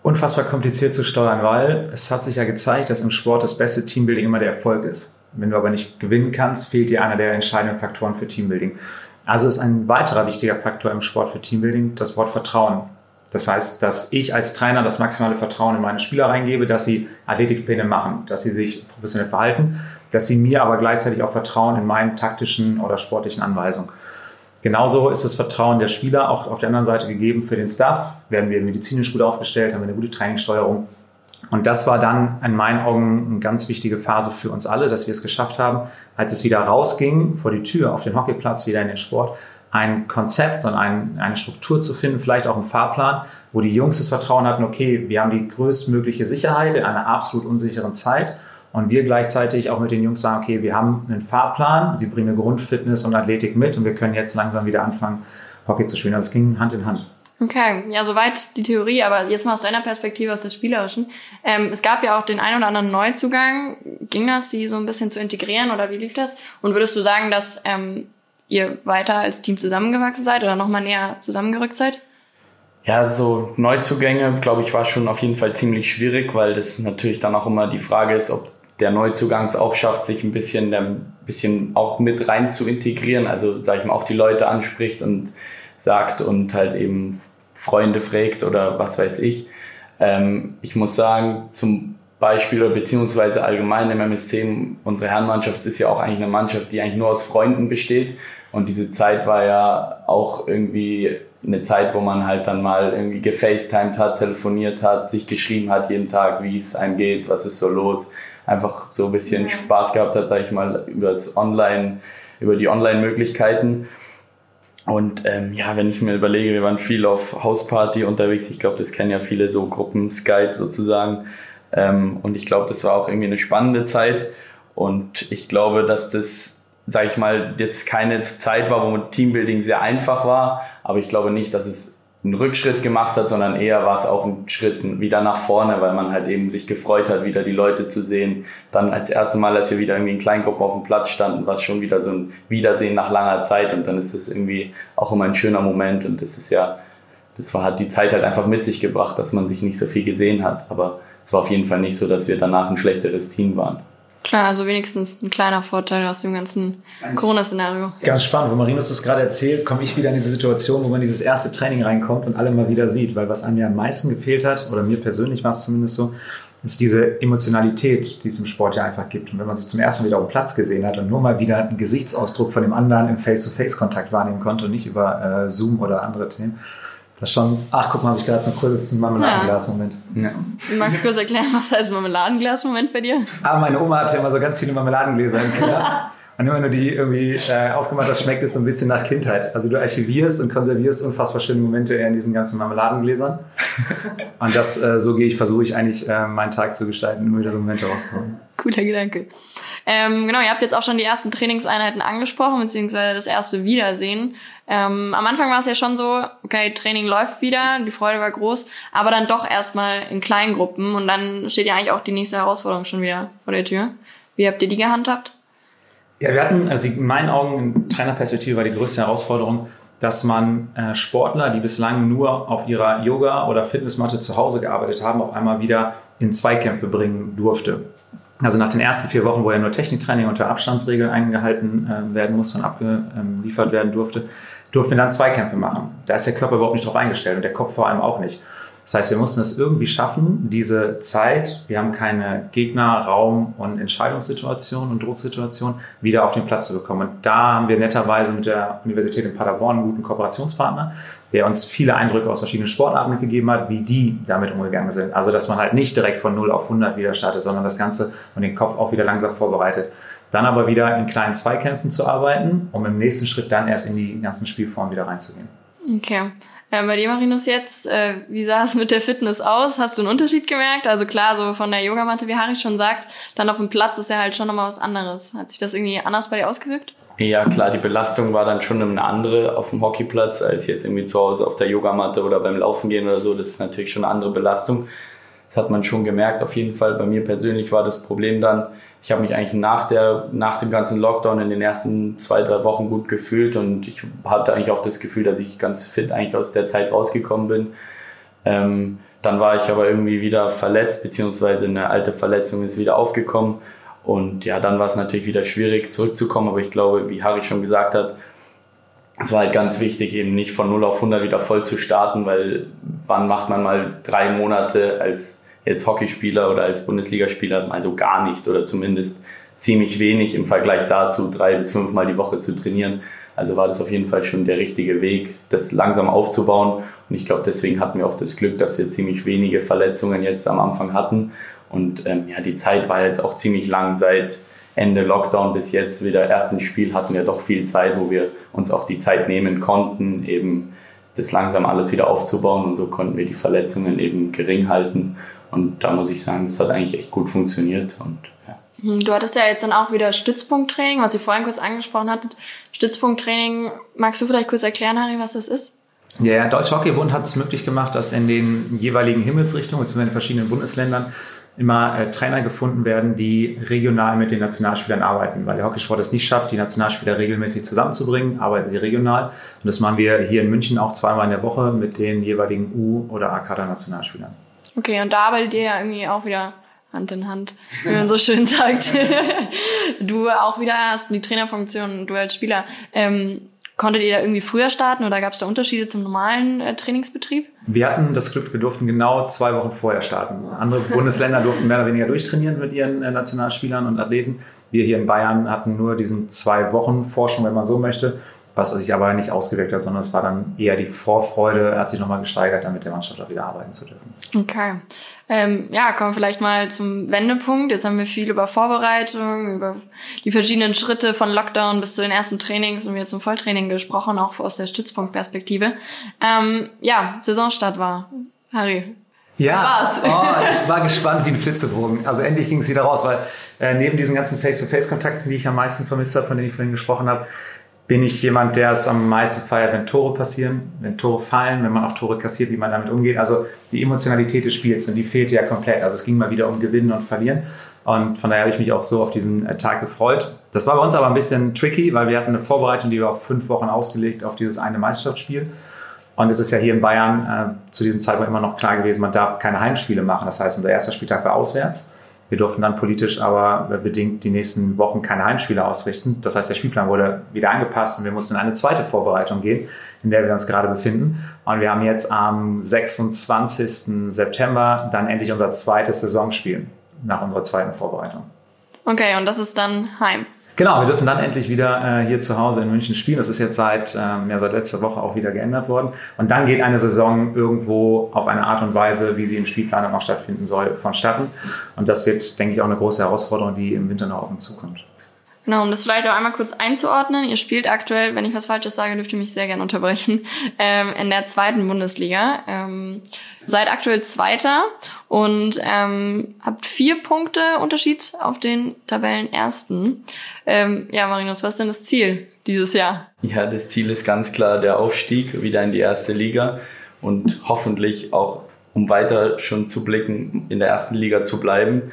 [0.03, 3.85] unfassbar kompliziert zu steuern, weil es hat sich ja gezeigt, dass im Sport das beste
[3.85, 5.21] Teambuilding immer der Erfolg ist.
[5.31, 8.77] Wenn du aber nicht gewinnen kannst, fehlt dir einer der entscheidenden Faktoren für Teambuilding.
[9.25, 12.89] Also ist ein weiterer wichtiger Faktor im Sport für Teambuilding das Wort Vertrauen.
[13.31, 17.07] Das heißt, dass ich als Trainer das maximale Vertrauen in meine Spieler reingebe, dass sie
[17.25, 19.79] Athletikpläne machen, dass sie sich professionell verhalten,
[20.11, 23.89] dass sie mir aber gleichzeitig auch vertrauen in meinen taktischen oder sportlichen Anweisungen.
[24.61, 28.13] Genauso ist das Vertrauen der Spieler auch auf der anderen Seite gegeben für den Staff.
[28.29, 30.87] Werden wir medizinisch gut aufgestellt, haben wir eine gute Trainingssteuerung.
[31.53, 35.05] Und das war dann in meinen Augen eine ganz wichtige Phase für uns alle, dass
[35.05, 38.81] wir es geschafft haben, als es wieder rausging vor die Tür auf den Hockeyplatz, wieder
[38.81, 39.37] in den Sport,
[39.69, 43.99] ein Konzept und ein, eine Struktur zu finden, vielleicht auch einen Fahrplan, wo die Jungs
[43.99, 48.35] das Vertrauen hatten, okay, wir haben die größtmögliche Sicherheit in einer absolut unsicheren Zeit
[48.71, 52.29] und wir gleichzeitig auch mit den Jungs sagen, okay, wir haben einen Fahrplan, sie bringen
[52.29, 55.21] eine Grundfitness und Athletik mit und wir können jetzt langsam wieder anfangen,
[55.67, 56.15] Hockey zu spielen.
[56.15, 57.12] Also es ging Hand in Hand.
[57.39, 61.11] Okay, ja, soweit die Theorie, aber jetzt mal aus deiner Perspektive, aus der Spielerischen.
[61.43, 63.77] Ähm, es gab ja auch den ein oder anderen Neuzugang.
[64.09, 66.37] Ging das, sie so ein bisschen zu integrieren oder wie lief das?
[66.61, 68.07] Und würdest du sagen, dass ähm,
[68.47, 72.01] ihr weiter als Team zusammengewachsen seid oder nochmal näher zusammengerückt seid?
[72.85, 77.19] Ja, so Neuzugänge, glaube ich, war schon auf jeden Fall ziemlich schwierig, weil das natürlich
[77.19, 80.73] dann auch immer die Frage ist, ob der Neuzugang es auch schafft, sich ein bisschen,
[80.73, 83.25] ein bisschen auch mit rein zu integrieren.
[83.25, 85.31] Also, sag ich mal, auch die Leute anspricht und
[85.75, 87.17] sagt und halt eben
[87.53, 89.47] Freunde fragt oder was weiß ich.
[89.99, 95.89] Ähm, ich muss sagen, zum Beispiel oder beziehungsweise allgemein im MSC, unsere Herrenmannschaft ist ja
[95.89, 98.15] auch eigentlich eine Mannschaft, die eigentlich nur aus Freunden besteht.
[98.51, 103.19] Und diese Zeit war ja auch irgendwie eine Zeit, wo man halt dann mal irgendwie
[103.19, 107.59] gefacetimed hat, telefoniert hat, sich geschrieben hat jeden Tag, wie es einem geht, was ist
[107.59, 108.11] so los.
[108.45, 111.97] Einfach so ein bisschen Spaß gehabt hat, sag ich mal, über das Online,
[112.39, 113.89] über die Online-Möglichkeiten.
[114.85, 118.49] Und ähm, ja, wenn ich mir überlege, wir waren viel auf Hausparty unterwegs.
[118.49, 121.27] Ich glaube, das kennen ja viele so Gruppen Skype sozusagen.
[121.71, 124.27] Ähm, und ich glaube, das war auch irgendwie eine spannende Zeit.
[124.75, 129.81] Und ich glaube, dass das, sage ich mal, jetzt keine Zeit war, wo Teambuilding sehr
[129.81, 130.61] einfach war.
[130.83, 131.92] Aber ich glaube nicht, dass es
[132.23, 135.93] einen Rückschritt gemacht hat, sondern eher war es auch ein Schritt wieder nach vorne, weil
[135.93, 138.45] man halt eben sich gefreut hat, wieder die Leute zu sehen.
[138.71, 141.55] Dann als erstes Mal, als wir wieder irgendwie in Kleingruppen auf dem Platz standen, war
[141.55, 145.11] es schon wieder so ein Wiedersehen nach langer Zeit und dann ist es irgendwie auch
[145.11, 146.79] immer ein schöner Moment und das ist ja,
[147.35, 149.85] das war, hat die Zeit halt einfach mit sich gebracht, dass man sich nicht so
[149.85, 152.77] viel gesehen hat, aber es war auf jeden Fall nicht so, dass wir danach ein
[152.77, 153.79] schlechteres Team waren.
[154.23, 156.81] Klar, also wenigstens ein kleiner Vorteil aus dem ganzen
[157.15, 157.91] Corona-Szenario.
[158.01, 161.01] Ganz spannend, wo Marinus das gerade erzählt, komme ich wieder in diese Situation, wo man
[161.01, 164.09] dieses erste Training reinkommt und alle mal wieder sieht, weil was einem ja am meisten
[164.09, 166.13] gefehlt hat, oder mir persönlich war es zumindest so,
[166.63, 169.33] ist diese Emotionalität, die es im Sport ja einfach gibt.
[169.33, 171.19] Und wenn man sich zum ersten Mal wieder auf dem Platz gesehen hat und nur
[171.19, 175.49] mal wieder einen Gesichtsausdruck von dem anderen im Face-to-Face-Kontakt wahrnehmen konnte und nicht über äh,
[175.49, 176.59] Zoom oder andere Themen,
[177.23, 179.93] das ist schon, ach guck mal, habe ich gerade so einen kurzen Marmeladenglas-Moment.
[180.13, 180.31] Ja.
[180.77, 183.21] Magst du kurz erklären, was heißt Marmeladenglas-Moment bei dir?
[183.41, 186.11] Aber meine Oma hatte immer so ganz viele Marmeladengläser im Keller.
[186.37, 189.55] Und immer nur die irgendwie äh, aufgemacht hast, schmeckt es so ein bisschen nach Kindheit.
[189.55, 193.37] Also du archivierst und konservierst unfassbar schöne Momente in diesen ganzen Marmeladengläsern.
[194.39, 197.37] Und das, äh, so gehe ich, versuche ich eigentlich äh, meinen Tag zu gestalten, immer
[197.39, 198.39] wieder so Momente rauszuholen.
[198.57, 199.27] Guter Gedanke.
[199.85, 204.35] Ähm, genau, ihr habt jetzt auch schon die ersten Trainingseinheiten angesprochen, beziehungsweise das erste Wiedersehen.
[204.67, 208.31] Ähm, am Anfang war es ja schon so, okay, Training läuft wieder, die Freude war
[208.31, 212.13] groß, aber dann doch erstmal in kleinen Gruppen und dann steht ja eigentlich auch die
[212.13, 213.89] nächste Herausforderung schon wieder vor der Tür.
[214.35, 215.33] Wie habt ihr die gehandhabt?
[216.19, 220.69] Ja, wir hatten, also in meinen Augen, in Trainerperspektive war die größte Herausforderung, dass man
[220.75, 225.33] äh, Sportler, die bislang nur auf ihrer Yoga- oder Fitnessmatte zu Hause gearbeitet haben, auf
[225.33, 227.85] einmal wieder in Zweikämpfe bringen durfte.
[228.43, 232.35] Also nach den ersten vier Wochen, wo ja nur Techniktraining unter Abstandsregeln eingehalten äh, werden
[232.35, 234.25] musste und abgeliefert werden durfte,
[234.71, 235.91] durften wir dann Zweikämpfe machen.
[236.05, 238.41] Da ist der Körper überhaupt nicht drauf eingestellt und der Kopf vor allem auch nicht.
[238.83, 243.79] Das heißt, wir mussten es irgendwie schaffen, diese Zeit, wir haben keine Gegner, Raum und
[243.79, 247.07] Entscheidungssituation und Drucksituation, wieder auf den Platz zu bekommen.
[247.07, 250.93] Und da haben wir netterweise mit der Universität in Paderborn einen guten Kooperationspartner,
[251.33, 255.13] der uns viele Eindrücke aus verschiedenen Sportarten mitgegeben hat, wie die damit umgegangen sind.
[255.13, 258.13] Also, dass man halt nicht direkt von 0 auf 100 wieder startet, sondern das Ganze
[258.35, 259.91] und den Kopf auch wieder langsam vorbereitet.
[260.31, 263.95] Dann aber wieder in kleinen Zweikämpfen zu arbeiten, um im nächsten Schritt dann erst in
[263.95, 265.47] die ganzen Spielformen wieder reinzugehen.
[265.97, 266.31] Okay.
[266.71, 269.77] Ja, bei dir, Marinus, jetzt, äh, wie sah es mit der Fitness aus?
[269.77, 270.87] Hast du einen Unterschied gemerkt?
[270.87, 274.09] Also klar, so von der Yogamatte, wie Harry schon sagt, dann auf dem Platz ist
[274.09, 275.35] ja halt schon nochmal was anderes.
[275.35, 276.95] Hat sich das irgendwie anders bei dir ausgewirkt?
[277.17, 281.05] Ja, klar, die Belastung war dann schon eine andere auf dem Hockeyplatz als jetzt irgendwie
[281.05, 283.35] zu Hause auf der Yogamatte oder beim Laufen gehen oder so.
[283.35, 284.87] Das ist natürlich schon eine andere Belastung.
[285.47, 286.41] Das hat man schon gemerkt.
[286.41, 288.67] Auf jeden Fall bei mir persönlich war das Problem dann,
[289.03, 292.63] ich habe mich eigentlich nach, der, nach dem ganzen Lockdown in den ersten zwei, drei
[292.63, 296.37] Wochen gut gefühlt und ich hatte eigentlich auch das Gefühl, dass ich ganz fit eigentlich
[296.37, 297.73] aus der Zeit rausgekommen bin.
[298.45, 303.55] Ähm, dann war ich aber irgendwie wieder verletzt, beziehungsweise eine alte Verletzung ist wieder aufgekommen.
[304.03, 307.61] Und ja, dann war es natürlich wieder schwierig zurückzukommen, aber ich glaube, wie Harry schon
[307.61, 308.17] gesagt hat,
[309.19, 312.25] es war halt ganz wichtig, eben nicht von 0 auf 100 wieder voll zu starten,
[312.25, 312.67] weil
[313.05, 318.49] wann macht man mal drei Monate als jetzt Hockeyspieler oder als Bundesligaspieler also gar nichts
[318.49, 319.23] oder zumindest
[319.57, 323.01] ziemlich wenig im Vergleich dazu, drei bis fünfmal die Woche zu trainieren.
[323.35, 326.83] Also war das auf jeden Fall schon der richtige Weg, das langsam aufzubauen.
[327.09, 330.47] Und ich glaube, deswegen hatten wir auch das Glück, dass wir ziemlich wenige Verletzungen jetzt
[330.47, 331.31] am Anfang hatten.
[331.73, 333.97] Und ähm, ja, die Zeit war jetzt auch ziemlich lang.
[333.97, 334.39] Seit
[334.75, 338.71] Ende Lockdown bis jetzt wieder ersten Spiel hatten wir doch viel Zeit, wo wir uns
[338.71, 340.73] auch die Zeit nehmen konnten, eben
[341.15, 342.65] das langsam alles wieder aufzubauen.
[342.65, 345.17] Und so konnten wir die Verletzungen eben gering halten.
[345.51, 347.95] Und da muss ich sagen, das hat eigentlich echt gut funktioniert.
[347.99, 348.59] Und, ja.
[348.81, 352.35] Hm, du hattest ja jetzt dann auch wieder Stützpunkttraining, was ihr vorhin kurz angesprochen hattet.
[352.71, 355.79] Stützpunkttraining, magst du vielleicht kurz erklären, Harry, was das ist?
[356.19, 360.07] Ja, der Deutsche Hockeybund hat es möglich gemacht, dass in den jeweiligen Himmelsrichtungen, beziehungsweise in
[360.09, 361.13] den verschiedenen Bundesländern,
[361.55, 366.11] immer äh, Trainer gefunden werden, die regional mit den Nationalspielern arbeiten, weil der Hockeysport es
[366.11, 369.27] nicht schafft, die Nationalspieler regelmäßig zusammenzubringen, arbeiten sie regional.
[369.27, 372.73] Und das machen wir hier in München auch zweimal in der Woche mit den jeweiligen
[372.73, 374.31] U- oder A-Kader-Nationalspielern.
[374.75, 376.53] Okay, und da arbeitet ihr ja irgendwie auch wieder
[376.91, 378.93] Hand in Hand, wie man so schön sagt.
[379.99, 382.65] du auch wieder hast die Trainerfunktion, du als Spieler.
[382.93, 386.75] Ähm, konntet ihr da irgendwie früher starten oder gab es da Unterschiede zum normalen äh,
[386.75, 387.47] Trainingsbetrieb?
[387.65, 390.45] Wir hatten das Glück, wir durften genau zwei Wochen vorher starten.
[390.59, 394.39] Andere Bundesländer durften mehr oder weniger durchtrainieren mit ihren äh, Nationalspielern und Athleten.
[394.71, 398.19] Wir hier in Bayern hatten nur diesen zwei Wochen Forschung, wenn man so möchte.
[398.55, 401.99] Was sich aber nicht ausgewirkt hat, sondern es war dann eher die Vorfreude, hat sich
[401.99, 404.13] nochmal gesteigert, dann mit der Mannschaft auch wieder arbeiten zu dürfen.
[404.35, 404.81] Okay.
[405.29, 407.71] Ähm, ja, kommen wir vielleicht mal zum Wendepunkt.
[407.71, 409.75] Jetzt haben wir viel über Vorbereitung, über
[410.23, 414.19] die verschiedenen Schritte von Lockdown bis zu den ersten Trainings und wir zum Volltraining gesprochen,
[414.19, 415.73] auch aus der Stützpunktperspektive.
[416.21, 418.09] Ähm, ja, Saisonstart war.
[418.51, 418.95] Harry,
[419.37, 420.07] ja, oh,
[420.63, 422.05] ich war gespannt wie ein Flitzebogen.
[422.05, 423.17] Also endlich ging es wieder raus, weil
[423.59, 426.71] äh, neben diesen ganzen Face-to-Face-Kontakten, die ich am meisten vermisst habe, von denen ich vorhin
[426.71, 427.27] gesprochen habe,
[427.87, 431.71] bin ich jemand, der es am meisten feiert, wenn Tore passieren, wenn Tore fallen, wenn
[431.71, 433.17] man auch Tore kassiert, wie man damit umgeht.
[433.17, 435.83] Also die Emotionalität des Spiels und die fehlte ja komplett.
[435.83, 437.43] Also es ging mal wieder um Gewinnen und Verlieren.
[437.83, 440.35] Und von daher habe ich mich auch so auf diesen äh, Tag gefreut.
[440.53, 443.09] Das war bei uns aber ein bisschen tricky, weil wir hatten eine Vorbereitung, die war
[443.09, 445.47] auf fünf Wochen ausgelegt auf dieses eine Meisterschaftsspiel.
[446.15, 449.01] Und es ist ja hier in Bayern äh, zu diesem Zeitpunkt immer noch klar gewesen,
[449.01, 450.25] man darf keine Heimspiele machen.
[450.25, 451.92] Das heißt, unser erster Spieltag war auswärts.
[452.33, 456.17] Wir durften dann politisch aber bedingt die nächsten Wochen keine Heimspiele ausrichten.
[456.21, 459.69] Das heißt, der Spielplan wurde wieder angepasst und wir mussten in eine zweite Vorbereitung gehen,
[460.01, 461.23] in der wir uns gerade befinden.
[461.45, 464.11] Und wir haben jetzt am 26.
[464.11, 466.65] September dann endlich unser zweites Saisonspiel
[467.03, 468.23] nach unserer zweiten Vorbereitung.
[468.83, 470.25] Okay, und das ist dann Heim.
[470.55, 473.17] Genau, wir dürfen dann endlich wieder äh, hier zu Hause in München spielen.
[473.17, 475.89] Das ist jetzt seit, ähm, ja, seit letzter Woche auch wieder geändert worden.
[476.17, 479.91] Und dann geht eine Saison irgendwo auf eine Art und Weise, wie sie im Spielplan
[479.91, 481.27] auch stattfinden soll, vonstatten.
[481.75, 484.43] Und das wird, denke ich, auch eine große Herausforderung, die im Winter noch auf uns
[484.43, 484.85] zukommt.
[485.45, 487.25] Genau, um das vielleicht auch einmal kurz einzuordnen.
[487.25, 490.25] Ihr spielt aktuell, wenn ich was Falsches sage, dürft ihr mich sehr gerne unterbrechen,
[490.59, 492.43] ähm, in der zweiten Bundesliga.
[492.47, 493.01] Ähm,
[493.45, 494.63] seid aktuell Zweiter
[495.09, 500.05] und ähm, habt vier Punkte Unterschied auf den Tabellenersten.
[500.45, 503.11] Ähm, ja, Marinus, was ist denn das Ziel dieses Jahr?
[503.21, 506.61] Ja, das Ziel ist ganz klar der Aufstieg wieder in die erste Liga
[507.01, 511.91] und hoffentlich auch, um weiter schon zu blicken, in der ersten Liga zu bleiben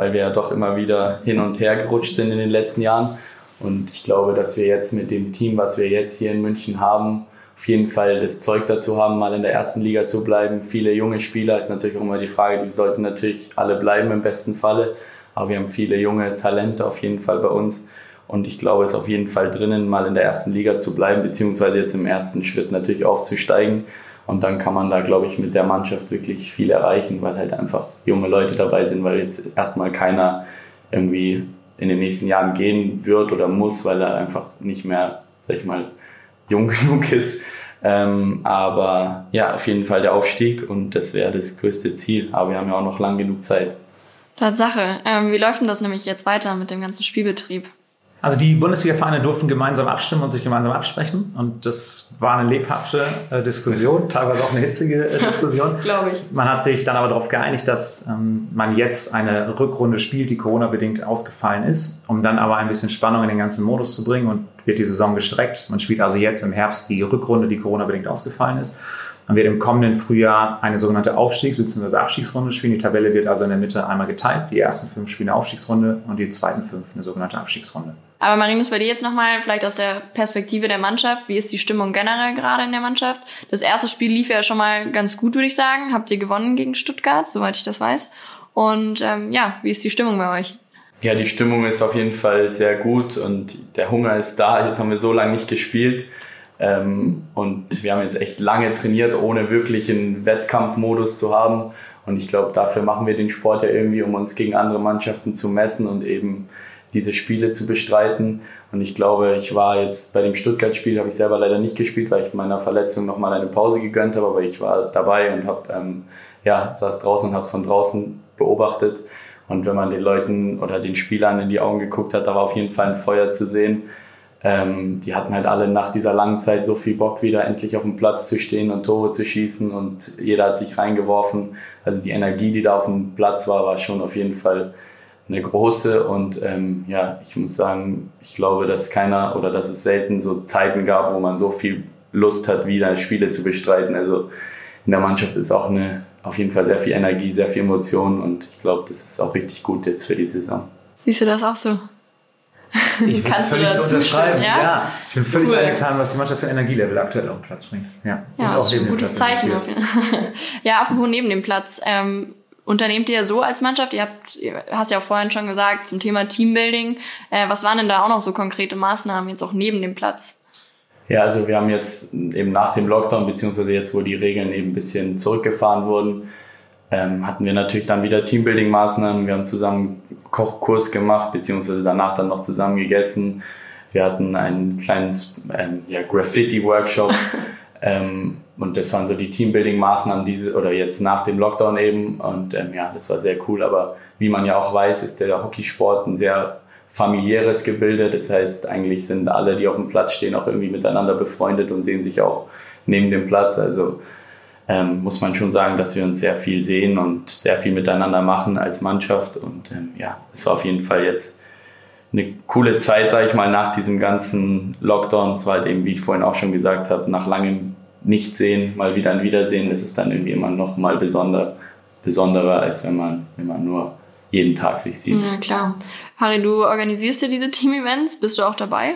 [0.00, 3.18] weil wir ja doch immer wieder hin und her gerutscht sind in den letzten Jahren.
[3.58, 6.80] Und ich glaube, dass wir jetzt mit dem Team, was wir jetzt hier in München
[6.80, 10.62] haben, auf jeden Fall das Zeug dazu haben, mal in der ersten Liga zu bleiben.
[10.62, 14.22] Viele junge Spieler ist natürlich auch immer die Frage, die sollten natürlich alle bleiben im
[14.22, 14.96] besten Falle.
[15.34, 17.90] Aber wir haben viele junge Talente auf jeden Fall bei uns.
[18.26, 20.94] Und ich glaube, es ist auf jeden Fall drinnen, mal in der ersten Liga zu
[20.94, 23.84] bleiben, beziehungsweise jetzt im ersten Schritt natürlich aufzusteigen.
[24.30, 27.52] Und dann kann man da, glaube ich, mit der Mannschaft wirklich viel erreichen, weil halt
[27.52, 30.46] einfach junge Leute dabei sind, weil jetzt erstmal keiner
[30.92, 35.56] irgendwie in den nächsten Jahren gehen wird oder muss, weil er einfach nicht mehr, sag
[35.56, 35.90] ich mal,
[36.48, 37.42] jung genug ist.
[37.82, 42.28] Ähm, aber ja, auf jeden Fall der Aufstieg und das wäre das größte Ziel.
[42.30, 43.76] Aber wir haben ja auch noch lang genug Zeit.
[44.36, 44.98] Tatsache.
[45.04, 47.66] Ähm, wie läuft denn das nämlich jetzt weiter mit dem ganzen Spielbetrieb?
[48.22, 51.34] Also die Bundesliga-Vereine durften gemeinsam abstimmen und sich gemeinsam absprechen.
[51.36, 55.76] Und das war eine lebhafte äh, Diskussion, teilweise auch eine hitzige äh, Diskussion.
[55.82, 56.24] Glaube ich.
[56.30, 60.36] Man hat sich dann aber darauf geeinigt, dass ähm, man jetzt eine Rückrunde spielt, die
[60.36, 64.28] Corona-bedingt ausgefallen ist, um dann aber ein bisschen Spannung in den ganzen Modus zu bringen
[64.28, 65.70] und wird die Saison gestreckt.
[65.70, 68.78] Man spielt also jetzt im Herbst die Rückrunde, die Corona-bedingt ausgefallen ist.
[69.30, 71.96] Man wird im kommenden Frühjahr eine sogenannte Aufstiegs- bzw.
[71.96, 72.72] Abstiegsrunde spielen.
[72.72, 74.50] Die Tabelle wird also in der Mitte einmal geteilt.
[74.50, 77.94] Die ersten fünf spielen eine Aufstiegsrunde und die zweiten fünf eine sogenannte Abstiegsrunde.
[78.20, 81.58] Aber Marinus, bei dir jetzt nochmal, vielleicht aus der Perspektive der Mannschaft, wie ist die
[81.58, 83.22] Stimmung generell gerade in der Mannschaft?
[83.50, 85.94] Das erste Spiel lief ja schon mal ganz gut, würde ich sagen.
[85.94, 88.12] Habt ihr gewonnen gegen Stuttgart, soweit ich das weiß.
[88.52, 90.54] Und ähm, ja, wie ist die Stimmung bei euch?
[91.00, 94.68] Ja, die Stimmung ist auf jeden Fall sehr gut und der Hunger ist da.
[94.68, 96.04] Jetzt haben wir so lange nicht gespielt.
[96.58, 101.72] Ähm, und wir haben jetzt echt lange trainiert, ohne wirklich einen Wettkampfmodus zu haben.
[102.04, 105.34] Und ich glaube, dafür machen wir den Sport ja irgendwie, um uns gegen andere Mannschaften
[105.34, 106.50] zu messen und eben
[106.92, 108.42] diese Spiele zu bestreiten.
[108.72, 112.10] Und ich glaube, ich war jetzt bei dem Stuttgart-Spiel, habe ich selber leider nicht gespielt,
[112.10, 115.72] weil ich meiner Verletzung nochmal eine Pause gegönnt habe, aber ich war dabei und habe,
[115.72, 116.04] ähm,
[116.44, 119.02] ja, saß draußen und habe es von draußen beobachtet.
[119.48, 122.42] Und wenn man den Leuten oder den Spielern in die Augen geguckt hat, da war
[122.42, 123.82] auf jeden Fall ein Feuer zu sehen.
[124.42, 127.82] Ähm, die hatten halt alle nach dieser langen Zeit so viel Bock, wieder endlich auf
[127.82, 131.56] dem Platz zu stehen und Tore zu schießen und jeder hat sich reingeworfen.
[131.84, 134.72] Also die Energie, die da auf dem Platz war, war schon auf jeden Fall
[135.30, 139.82] eine große und ähm, ja, ich muss sagen, ich glaube, dass keiner oder dass es
[139.84, 143.94] selten so Zeiten gab, wo man so viel Lust hat, wieder Spiele zu bestreiten.
[143.94, 144.30] Also
[144.86, 148.20] in der Mannschaft ist auch eine, auf jeden Fall sehr viel Energie, sehr viel Emotion
[148.20, 150.68] und ich glaube, das ist auch richtig gut jetzt für die Saison.
[151.04, 151.78] Siehst du das auch so?
[153.06, 154.42] Ich kann völlig so unterschreiben.
[154.42, 154.62] Ja?
[154.62, 154.92] ja?
[155.08, 155.58] ich bin völlig Cool.
[155.58, 157.86] angetan, was die Mannschaft für Energielevel aktuell auf den Platz bringt.
[158.04, 159.52] Ja, Ja, Und das ist ein neben dem gutes Platz Zeichen.
[160.62, 161.80] ja, apropos neben dem Platz.
[161.84, 163.92] Ähm, unternehmt ihr so als Mannschaft?
[163.92, 166.98] Ihr habt, ihr hast ja auch vorhin schon gesagt, zum Thema Teambuilding.
[167.30, 170.42] Äh, was waren denn da auch noch so konkrete Maßnahmen jetzt auch neben dem Platz?
[171.08, 174.68] Ja, also wir haben jetzt eben nach dem Lockdown, beziehungsweise jetzt, wo die Regeln eben
[174.68, 176.28] ein bisschen zurückgefahren wurden,
[176.92, 179.26] ähm, hatten wir natürlich dann wieder Teambuilding-Maßnahmen.
[179.26, 183.42] Wir haben zusammen Kochkurs gemacht, beziehungsweise danach dann noch zusammen gegessen.
[183.92, 185.16] Wir hatten einen kleinen
[185.52, 187.12] ähm, ja, Graffiti-Workshop.
[187.82, 192.20] ähm, und das waren so die Teambuilding-Maßnahmen, diese oder jetzt nach dem Lockdown eben.
[192.20, 193.62] Und ähm, ja, das war sehr cool.
[193.62, 198.10] Aber wie man ja auch weiß, ist der Hockeysport ein sehr familiäres Gebilde.
[198.10, 201.84] Das heißt, eigentlich sind alle, die auf dem Platz stehen, auch irgendwie miteinander befreundet und
[201.84, 202.48] sehen sich auch
[202.84, 203.58] neben dem Platz.
[203.58, 204.00] Also
[204.68, 208.20] ähm, muss man schon sagen, dass wir uns sehr viel sehen und sehr viel miteinander
[208.20, 209.38] machen als Mannschaft.
[209.38, 211.40] Und ähm, ja, es war auf jeden Fall jetzt
[212.12, 215.34] eine coole Zeit, sage ich mal, nach diesem ganzen Lockdown.
[215.34, 218.96] Es war halt eben, wie ich vorhin auch schon gesagt habe, nach langem Nichtsehen, mal
[218.96, 219.70] wieder ein Wiedersehen.
[219.70, 221.56] Ist dann irgendwie immer noch mal besonder,
[222.02, 223.94] besonderer, als wenn man, wenn man nur
[224.32, 225.22] jeden Tag sich sieht.
[225.22, 225.76] Ja, klar.
[226.16, 228.20] Harry, du organisierst ja diese Team-Events.
[228.20, 228.94] Bist du auch dabei?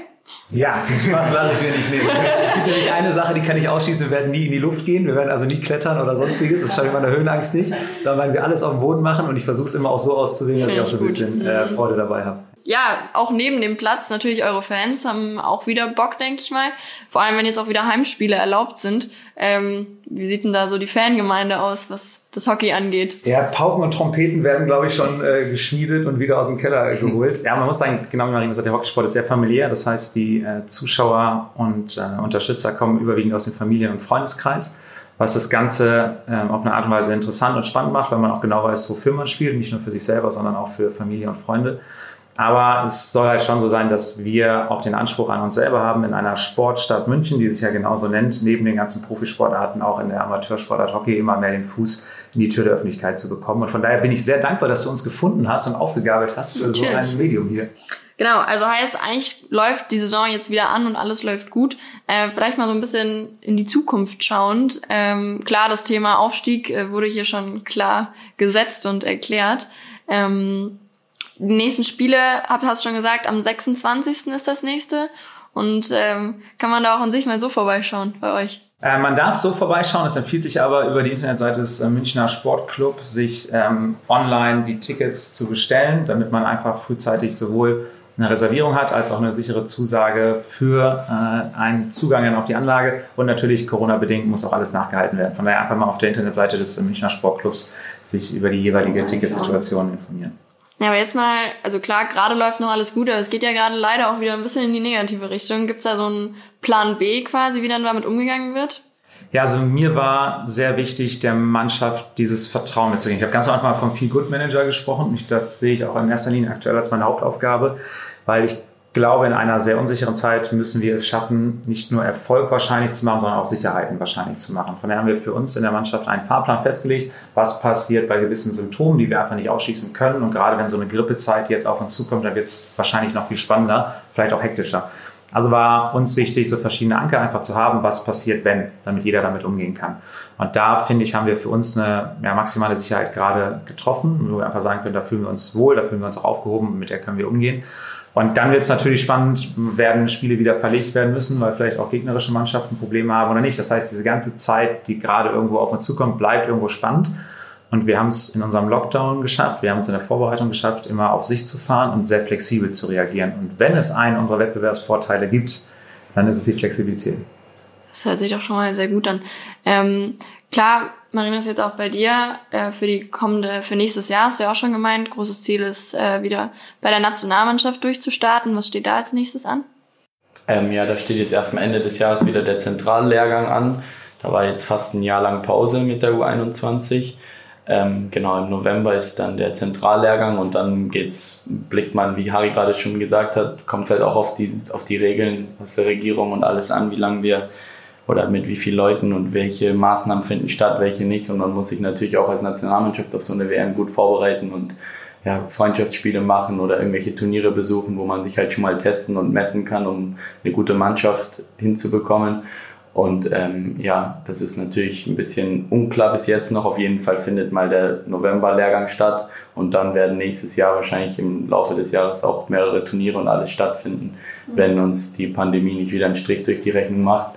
[0.50, 2.08] Ja, den Spaß lasse ich mir nicht nehmen.
[2.44, 4.10] Es gibt nämlich eine Sache, die kann ich ausschließen.
[4.10, 5.06] Wir werden nie in die Luft gehen.
[5.06, 6.62] Wir werden also nie klettern oder sonstiges.
[6.62, 7.72] Das schaffe ich meiner Höhenangst nicht.
[8.04, 10.16] Da werden wir alles auf dem Boden machen und ich versuche es immer auch so
[10.16, 13.76] auszuwählen, dass ich auch so ein bisschen äh, Freude dabei habe ja, auch neben dem
[13.76, 16.70] Platz, natürlich eure Fans haben auch wieder Bock, denke ich mal.
[17.10, 19.10] Vor allem, wenn jetzt auch wieder Heimspiele erlaubt sind.
[19.36, 23.26] Ähm, wie sieht denn da so die Fangemeinde aus, was das Hockey angeht?
[23.26, 26.90] Ja, Pauken und Trompeten werden, glaube ich, schon äh, geschmiedet und wieder aus dem Keller
[26.94, 27.42] geholt.
[27.44, 29.68] ja, man muss sagen, genau wie Marina sagt, der Hockeysport ist sehr familiär.
[29.68, 34.80] Das heißt, die äh, Zuschauer und äh, Unterstützer kommen überwiegend aus dem Familien- und Freundeskreis
[35.16, 38.32] was das Ganze ähm, auf eine Art und Weise interessant und spannend macht, weil man
[38.32, 41.28] auch genau weiß, wofür man spielt, nicht nur für sich selber, sondern auch für Familie
[41.28, 41.80] und Freunde.
[42.36, 45.80] Aber es soll halt schon so sein, dass wir auch den Anspruch an uns selber
[45.80, 50.00] haben, in einer Sportstadt München, die sich ja genauso nennt, neben den ganzen Profisportarten auch
[50.00, 53.62] in der Amateursportart Hockey immer mehr den Fuß in die Tür der Öffentlichkeit zu bekommen.
[53.62, 56.58] Und von daher bin ich sehr dankbar, dass du uns gefunden hast und aufgegabelt hast
[56.58, 56.90] für Natürlich.
[56.90, 57.70] so ein Medium hier.
[58.16, 61.76] Genau, also heißt eigentlich läuft die Saison jetzt wieder an und alles läuft gut.
[62.06, 64.80] Äh, vielleicht mal so ein bisschen in die Zukunft schauend.
[64.88, 69.68] Ähm, klar, das Thema Aufstieg äh, wurde hier schon klar gesetzt und erklärt.
[70.06, 70.78] Ähm,
[71.38, 74.32] die nächsten Spiele, hast du schon gesagt, am 26.
[74.32, 75.08] ist das nächste.
[75.52, 78.60] Und ähm, kann man da auch an sich mal so vorbeischauen bei euch?
[78.82, 82.28] Äh, man darf so vorbeischauen, es empfiehlt sich aber über die Internetseite des äh, Münchner
[82.28, 88.74] Sportclubs, sich ähm, online die Tickets zu bestellen, damit man einfach frühzeitig sowohl eine Reservierung
[88.74, 93.04] hat, als auch eine sichere Zusage für äh, einen Zugang dann auf die Anlage.
[93.16, 95.34] Und natürlich Corona-bedingt muss auch alles nachgehalten werden.
[95.34, 99.92] Von daher einfach mal auf der Internetseite des Münchner Sportclubs sich über die jeweilige Ticketsituation
[99.92, 100.38] informieren.
[100.80, 103.52] Ja, aber jetzt mal, also klar, gerade läuft noch alles gut, aber es geht ja
[103.52, 105.66] gerade leider auch wieder ein bisschen in die negative Richtung.
[105.66, 108.82] Gibt's da so einen Plan B quasi, wie dann damit umgegangen wird?
[109.30, 113.18] Ja, also mir war sehr wichtig, der Mannschaft dieses Vertrauen mitzugeben.
[113.18, 115.18] Ich habe ganz am Anfang vom Feel Good Manager gesprochen.
[115.28, 117.78] Das sehe ich auch in erster Linie aktuell als meine Hauptaufgabe,
[118.26, 118.58] weil ich
[118.94, 123.04] glaube, in einer sehr unsicheren Zeit müssen wir es schaffen, nicht nur Erfolg wahrscheinlich zu
[123.04, 124.76] machen, sondern auch Sicherheiten wahrscheinlich zu machen.
[124.80, 128.18] Von daher haben wir für uns in der Mannschaft einen Fahrplan festgelegt, was passiert bei
[128.18, 130.22] gewissen Symptomen, die wir einfach nicht ausschließen können.
[130.22, 133.26] Und gerade wenn so eine Grippezeit jetzt auf uns zukommt, dann wird es wahrscheinlich noch
[133.26, 134.90] viel spannender, vielleicht auch hektischer.
[135.32, 139.20] Also war uns wichtig, so verschiedene Anker einfach zu haben, was passiert, wenn, damit jeder
[139.20, 139.96] damit umgehen kann.
[140.38, 144.38] Und da, finde ich, haben wir für uns eine ja, maximale Sicherheit gerade getroffen, wo
[144.38, 146.78] wir einfach sagen können, da fühlen wir uns wohl, da fühlen wir uns auch aufgehoben,
[146.78, 147.64] mit der können wir umgehen.
[148.14, 151.90] Und dann wird es natürlich spannend, werden Spiele wieder verlegt werden müssen, weil vielleicht auch
[151.90, 153.58] gegnerische Mannschaften Probleme haben oder nicht.
[153.58, 157.08] Das heißt, diese ganze Zeit, die gerade irgendwo auf uns zukommt, bleibt irgendwo spannend.
[157.72, 160.86] Und wir haben es in unserem Lockdown geschafft, wir haben es in der Vorbereitung geschafft,
[160.86, 163.32] immer auf sich zu fahren und sehr flexibel zu reagieren.
[163.32, 165.62] Und wenn es einen unserer Wettbewerbsvorteile gibt,
[166.14, 167.18] dann ist es die Flexibilität.
[167.90, 169.22] Das hört sich doch schon mal sehr gut an.
[169.64, 170.14] Ähm,
[170.54, 174.38] klar, Marina ist jetzt auch bei dir äh, für die kommende, für nächstes Jahr, hast
[174.38, 178.56] du ja auch schon gemeint, großes Ziel ist, äh, wieder bei der Nationalmannschaft durchzustarten.
[178.56, 179.64] Was steht da als nächstes an?
[180.46, 183.82] Ähm, ja, da steht jetzt erstmal Ende des Jahres wieder der Zentrallehrgang an.
[184.22, 187.14] Da war jetzt fast ein Jahr lang Pause mit der U21.
[187.66, 192.50] Ähm, genau, im November ist dann der Zentrallehrgang und dann geht's, blickt man, wie Harry
[192.50, 195.86] gerade schon gesagt hat, kommt es halt auch auf die, auf die Regeln aus der
[195.86, 197.48] Regierung und alles an, wie lange wir
[198.06, 201.30] oder mit wie vielen Leuten und welche Maßnahmen finden statt, welche nicht.
[201.30, 204.74] Und man muss sich natürlich auch als Nationalmannschaft auf so eine WM gut vorbereiten und
[205.24, 209.32] ja, Freundschaftsspiele machen oder irgendwelche Turniere besuchen, wo man sich halt schon mal testen und
[209.32, 212.42] messen kann, um eine gute Mannschaft hinzubekommen.
[212.92, 216.64] Und ähm, ja, das ist natürlich ein bisschen unklar bis jetzt noch.
[216.64, 221.48] Auf jeden Fall findet mal der November-Lehrgang statt und dann werden nächstes Jahr wahrscheinlich im
[221.48, 226.06] Laufe des Jahres auch mehrere Turniere und alles stattfinden, wenn uns die Pandemie nicht wieder
[226.06, 227.32] einen Strich durch die Rechnung macht.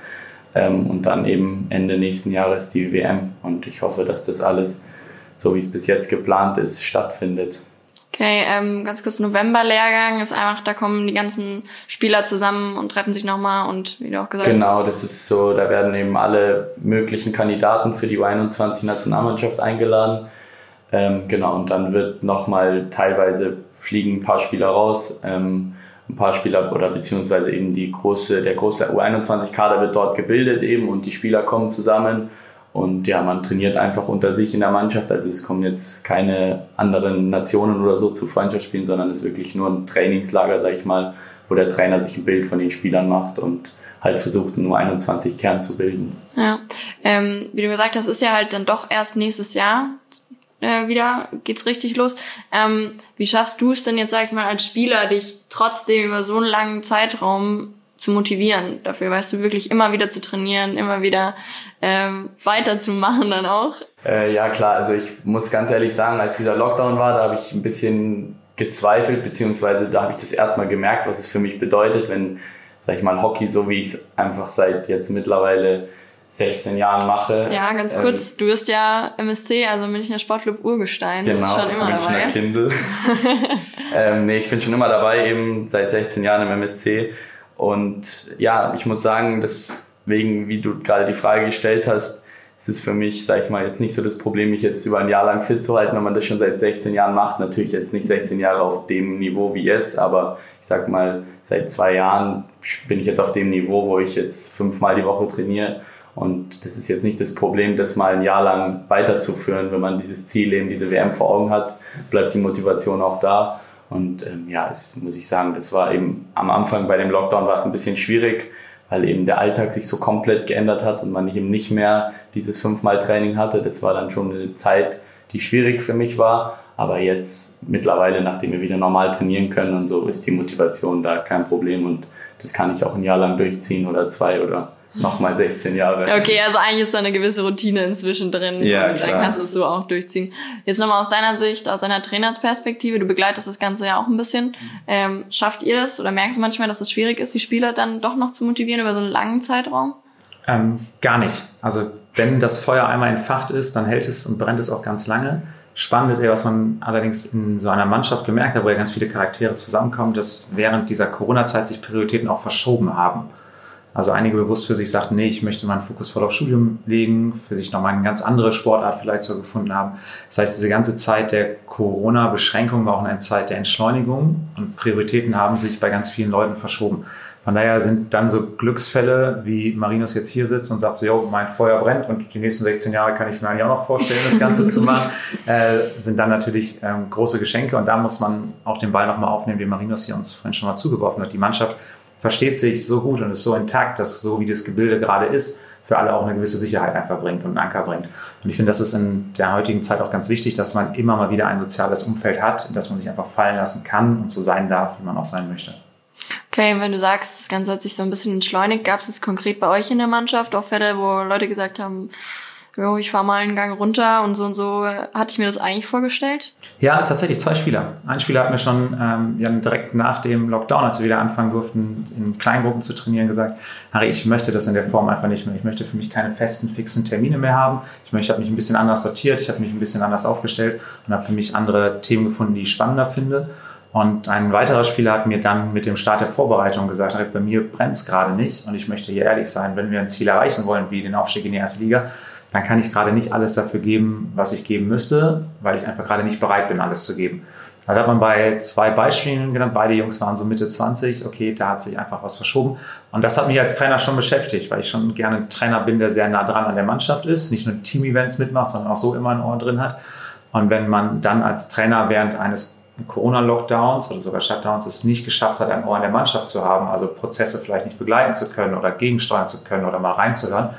[0.55, 3.33] Ähm, und dann eben Ende nächsten Jahres die WM.
[3.43, 4.85] Und ich hoffe, dass das alles,
[5.33, 7.61] so wie es bis jetzt geplant ist, stattfindet.
[8.13, 13.13] Okay, ähm, ganz kurz November-Lehrgang ist einfach, da kommen die ganzen Spieler zusammen und treffen
[13.13, 14.53] sich nochmal und wie du auch gesagt hast.
[14.53, 20.29] Genau, das ist so, da werden eben alle möglichen Kandidaten für die U21-Nationalmannschaft eingeladen.
[20.91, 25.21] Ähm, genau, und dann wird nochmal teilweise fliegen ein paar Spieler raus.
[25.23, 25.75] Ähm,
[26.09, 30.87] ein paar Spieler oder beziehungsweise eben die große, der große U21-Kader wird dort gebildet eben
[30.89, 32.29] und die Spieler kommen zusammen
[32.77, 35.11] und ja, man trainiert einfach unter sich in der Mannschaft.
[35.11, 39.55] Also es kommen jetzt keine anderen Nationen oder so zu Freundschaftsspielen, sondern es ist wirklich
[39.55, 41.15] nur ein Trainingslager, sag ich mal,
[41.49, 45.37] wo der Trainer sich ein Bild von den Spielern macht und halt versucht, nur 21
[45.37, 46.15] Kern zu bilden.
[46.35, 46.59] Ja,
[47.03, 49.89] ähm, wie du gesagt hast, ist ja halt dann doch erst nächstes Jahr
[50.61, 52.15] äh, wieder geht's richtig los.
[52.51, 56.23] Ähm, wie schaffst du es denn jetzt, sag ich mal, als Spieler, dich trotzdem über
[56.23, 61.01] so einen langen Zeitraum zu motivieren dafür, weißt du, wirklich immer wieder zu trainieren, immer
[61.01, 61.35] wieder
[61.81, 63.75] ähm, weiterzumachen dann auch?
[64.05, 67.35] Äh, ja, klar, also ich muss ganz ehrlich sagen, als dieser Lockdown war, da habe
[67.35, 71.59] ich ein bisschen gezweifelt, beziehungsweise da habe ich das erstmal gemerkt, was es für mich
[71.59, 72.39] bedeutet, wenn,
[72.79, 75.89] sag ich mal, Hockey, so wie ich es einfach seit jetzt mittlerweile
[76.29, 77.49] 16 Jahren mache.
[77.51, 81.25] Ja, ganz ähm, kurz, du bist ja MSC, also Münchner Sportclub Urgestein.
[81.25, 82.31] Genau, du bist schon immer Münchner dabei.
[82.31, 82.69] Kindle.
[83.95, 87.13] ähm, nee, ich bin schon immer dabei, eben seit 16 Jahren im MSC.
[87.55, 92.23] Und ja, ich muss sagen, deswegen, wie du gerade die Frage gestellt hast,
[92.57, 94.97] ist es für mich, sag ich mal, jetzt nicht so das Problem, mich jetzt über
[94.97, 97.39] ein Jahr lang fit zu halten, wenn man das schon seit 16 Jahren macht.
[97.39, 101.69] Natürlich jetzt nicht 16 Jahre auf dem Niveau wie jetzt, aber ich sag mal, seit
[101.69, 102.45] zwei Jahren
[102.87, 105.81] bin ich jetzt auf dem Niveau, wo ich jetzt fünfmal die Woche trainiere.
[106.17, 109.71] Und das ist jetzt nicht das Problem, das mal ein Jahr lang weiterzuführen.
[109.71, 111.77] Wenn man dieses Ziel, eben diese WM vor Augen hat,
[112.09, 113.59] bleibt die Motivation auch da.
[113.91, 117.45] Und ähm, ja, es muss ich sagen, das war eben am Anfang bei dem Lockdown
[117.45, 118.49] war es ein bisschen schwierig,
[118.89, 122.59] weil eben der Alltag sich so komplett geändert hat und man eben nicht mehr dieses
[122.59, 123.61] fünfmal Training hatte.
[123.61, 124.99] Das war dann schon eine Zeit,
[125.33, 126.57] die schwierig für mich war.
[126.77, 131.19] Aber jetzt mittlerweile, nachdem wir wieder normal trainieren können und so, ist die Motivation da
[131.19, 132.07] kein Problem und
[132.41, 136.03] das kann ich auch ein Jahr lang durchziehen oder zwei oder nochmal 16 Jahre.
[136.19, 139.11] Okay, also eigentlich ist da eine gewisse Routine inzwischen drin Ja, und klar.
[139.11, 140.33] dann kannst du es so auch durchziehen.
[140.65, 144.17] Jetzt nochmal aus deiner Sicht, aus deiner Trainersperspektive, du begleitest das Ganze ja auch ein
[144.17, 144.55] bisschen.
[144.87, 148.01] Ähm, schafft ihr das oder merkst du manchmal, dass es schwierig ist, die Spieler dann
[148.01, 149.93] doch noch zu motivieren über so einen langen Zeitraum?
[150.47, 151.43] Ähm, gar nicht.
[151.61, 155.07] Also wenn das Feuer einmal entfacht ist, dann hält es und brennt es auch ganz
[155.07, 155.43] lange.
[155.75, 158.91] Spannend ist eher, was man allerdings in so einer Mannschaft gemerkt hat, wo ja ganz
[158.93, 163.29] viele Charaktere zusammenkommen, dass während dieser Corona-Zeit sich Prioritäten auch verschoben haben.
[163.97, 167.33] Also einige bewusst für sich sagten, nee, ich möchte meinen Fokus voll auf Studium legen,
[167.33, 169.93] für sich nochmal eine ganz andere Sportart vielleicht so gefunden haben.
[170.29, 175.35] Das heißt, diese ganze Zeit der Corona-Beschränkung war auch eine Zeit der Entschleunigung und Prioritäten
[175.35, 177.05] haben sich bei ganz vielen Leuten verschoben.
[177.43, 181.27] Von daher sind dann so Glücksfälle, wie Marinus jetzt hier sitzt und sagt so, jo,
[181.31, 184.19] mein Feuer brennt und die nächsten 16 Jahre kann ich mir eigentlich auch noch vorstellen,
[184.25, 185.09] das Ganze zu machen,
[185.47, 189.31] äh, sind dann natürlich ähm, große Geschenke und da muss man auch den Ball nochmal
[189.31, 191.33] aufnehmen, den Marinus hier uns vorhin schon mal zugeworfen hat.
[191.33, 191.75] Die Mannschaft
[192.19, 195.65] versteht sich so gut und ist so intakt, dass so wie das Gebilde gerade ist,
[195.85, 198.07] für alle auch eine gewisse Sicherheit einfach bringt und einen Anker bringt.
[198.43, 201.15] Und ich finde, das ist in der heutigen Zeit auch ganz wichtig, dass man immer
[201.15, 204.31] mal wieder ein soziales Umfeld hat, in das man sich einfach fallen lassen kann und
[204.31, 205.73] so sein darf, wie man auch sein möchte.
[206.51, 209.21] Okay, wenn du sagst, das Ganze hat sich so ein bisschen entschleunigt, gab es es
[209.21, 212.09] konkret bei euch in der Mannschaft auch Fälle, wo Leute gesagt haben,
[212.77, 215.57] jo, ich fahr mal einen Gang runter und so und so, hatte ich mir das
[215.57, 216.53] eigentlich vorgestellt?
[216.79, 217.93] Ja, tatsächlich zwei Spieler.
[218.05, 222.07] Ein Spieler hat mir schon ähm, direkt nach dem Lockdown, als wir wieder anfangen durften,
[222.15, 223.59] in Kleingruppen zu trainieren, gesagt,
[223.91, 225.55] Harry, ich möchte das in der Form einfach nicht mehr.
[225.55, 227.81] Ich möchte für mich keine festen, fixen Termine mehr haben.
[228.05, 230.79] Ich ich habe mich ein bisschen anders sortiert, ich habe mich ein bisschen anders aufgestellt
[231.07, 233.49] und habe für mich andere Themen gefunden, die ich spannender finde.
[233.91, 237.67] Und ein weiterer Spieler hat mir dann mit dem Start der Vorbereitung gesagt, bei mir
[237.67, 240.65] brennt es gerade nicht und ich möchte hier ehrlich sein, wenn wir ein Ziel erreichen
[240.67, 242.11] wollen, wie den Aufstieg in die erste Liga,
[242.51, 246.05] dann kann ich gerade nicht alles dafür geben, was ich geben müsste, weil ich einfach
[246.05, 247.45] gerade nicht bereit bin, alles zu geben.
[247.85, 251.69] Da hat man bei zwei Beispielen genannt, beide Jungs waren so Mitte 20, okay, da
[251.69, 252.77] hat sich einfach was verschoben.
[253.11, 255.97] Und das hat mich als Trainer schon beschäftigt, weil ich schon gerne ein Trainer bin,
[255.97, 259.15] der sehr nah dran an der Mannschaft ist, nicht nur Team-Events mitmacht, sondern auch so
[259.15, 259.99] immer ein Ohr drin hat.
[260.51, 265.59] Und wenn man dann als Trainer während eines Corona-Lockdowns oder sogar Shutdowns es nicht geschafft
[265.61, 268.75] hat, ein Ohr an der Mannschaft zu haben, also Prozesse vielleicht nicht begleiten zu können
[268.75, 270.71] oder gegensteuern zu können oder mal reinzuhören,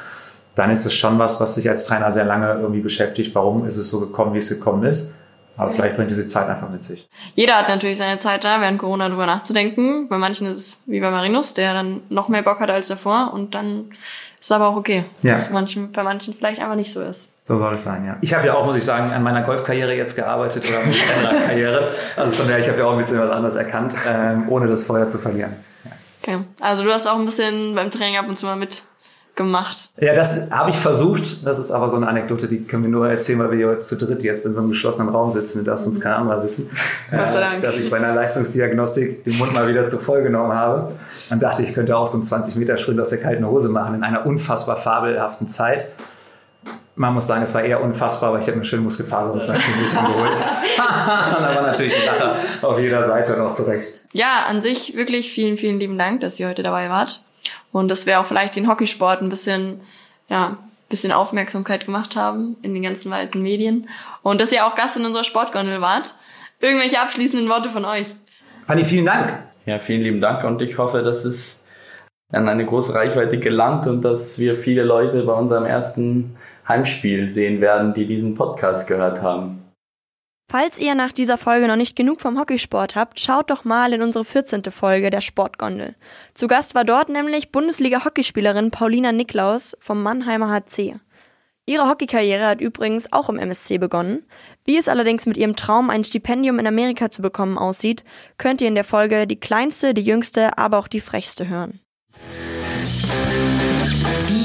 [0.58, 3.34] dann ist es schon was, was sich als Trainer sehr lange irgendwie beschäftigt.
[3.34, 5.14] Warum ist es so gekommen, wie es gekommen ist?
[5.56, 7.08] Aber vielleicht bringt diese Zeit einfach mit sich.
[7.34, 10.08] Jeder hat natürlich seine Zeit da, während Corona drüber nachzudenken.
[10.08, 13.32] Bei manchen ist es wie bei Marinus, der dann noch mehr Bock hat als davor
[13.34, 13.90] und dann
[14.40, 15.32] ist aber auch okay, Ja.
[15.32, 17.44] dass manchen, bei manchen vielleicht einfach nicht so ist.
[17.44, 18.16] So soll es sein, ja.
[18.20, 21.46] Ich habe ja auch, muss ich sagen, an meiner Golfkarriere jetzt gearbeitet oder an meiner
[21.46, 21.88] Karriere.
[22.14, 24.86] Also von daher, ich habe ja auch ein bisschen was anderes erkannt, ähm, ohne das
[24.86, 25.56] Feuer zu verlieren.
[26.22, 26.44] Okay.
[26.60, 28.54] Also du hast auch ein bisschen beim Training ab und zu mal
[29.38, 29.90] mitgemacht.
[30.00, 31.46] Ja, das habe ich versucht.
[31.46, 33.96] Das ist aber so eine Anekdote, die können wir nur erzählen, weil wir hier zu
[33.96, 35.64] dritt jetzt in so einem geschlossenen Raum sitzen.
[35.64, 36.68] Da darf uns kein anderer wissen.
[37.10, 37.62] Gott sei Äh, Dank.
[37.62, 40.92] Dass ich bei einer Leistungsdiagnostik den Mund mal wieder zu voll genommen habe.
[41.30, 44.26] Und dachte, ich könnte auch so einen 20-Meter-Sprint aus der kalten Hose machen in einer
[44.26, 45.86] unfassbar fabelhaften Zeit.
[46.96, 49.92] Man muss sagen, es war eher unfassbar, aber ich habe mir schön Muskelfaser das natürlich
[49.92, 50.32] geholt.
[50.32, 50.38] Und
[50.78, 53.86] da war natürlich ein Lacher auf jeder Seite und auch zurecht.
[54.12, 57.20] ja, an sich wirklich vielen, vielen lieben Dank, dass ihr heute dabei wart.
[57.72, 59.80] Und dass wir auch vielleicht den Hockeysport ein bisschen,
[60.28, 60.58] ja,
[60.88, 63.88] bisschen Aufmerksamkeit gemacht haben in den ganzen weiten Medien.
[64.22, 66.14] Und dass ihr auch Gast in unserer Sportgondel wart.
[66.60, 68.14] Irgendwelche abschließenden Worte von euch?
[68.66, 69.38] Fanny, vielen Dank.
[69.66, 71.66] Ja, vielen lieben Dank und ich hoffe, dass es
[72.32, 76.36] an eine große Reichweite gelangt und dass wir viele Leute bei unserem ersten
[76.66, 79.67] Heimspiel sehen werden, die diesen Podcast gehört haben.
[80.50, 84.00] Falls ihr nach dieser Folge noch nicht genug vom Hockeysport habt, schaut doch mal in
[84.00, 84.62] unsere 14.
[84.70, 85.94] Folge der Sportgondel.
[86.32, 91.00] Zu Gast war dort nämlich Bundesliga-Hockeyspielerin Paulina Niklaus vom Mannheimer HC.
[91.66, 94.24] Ihre Hockeykarriere hat übrigens auch im MSC begonnen.
[94.64, 98.02] Wie es allerdings mit ihrem Traum, ein Stipendium in Amerika zu bekommen, aussieht,
[98.38, 101.80] könnt ihr in der Folge die kleinste, die jüngste, aber auch die frechste hören.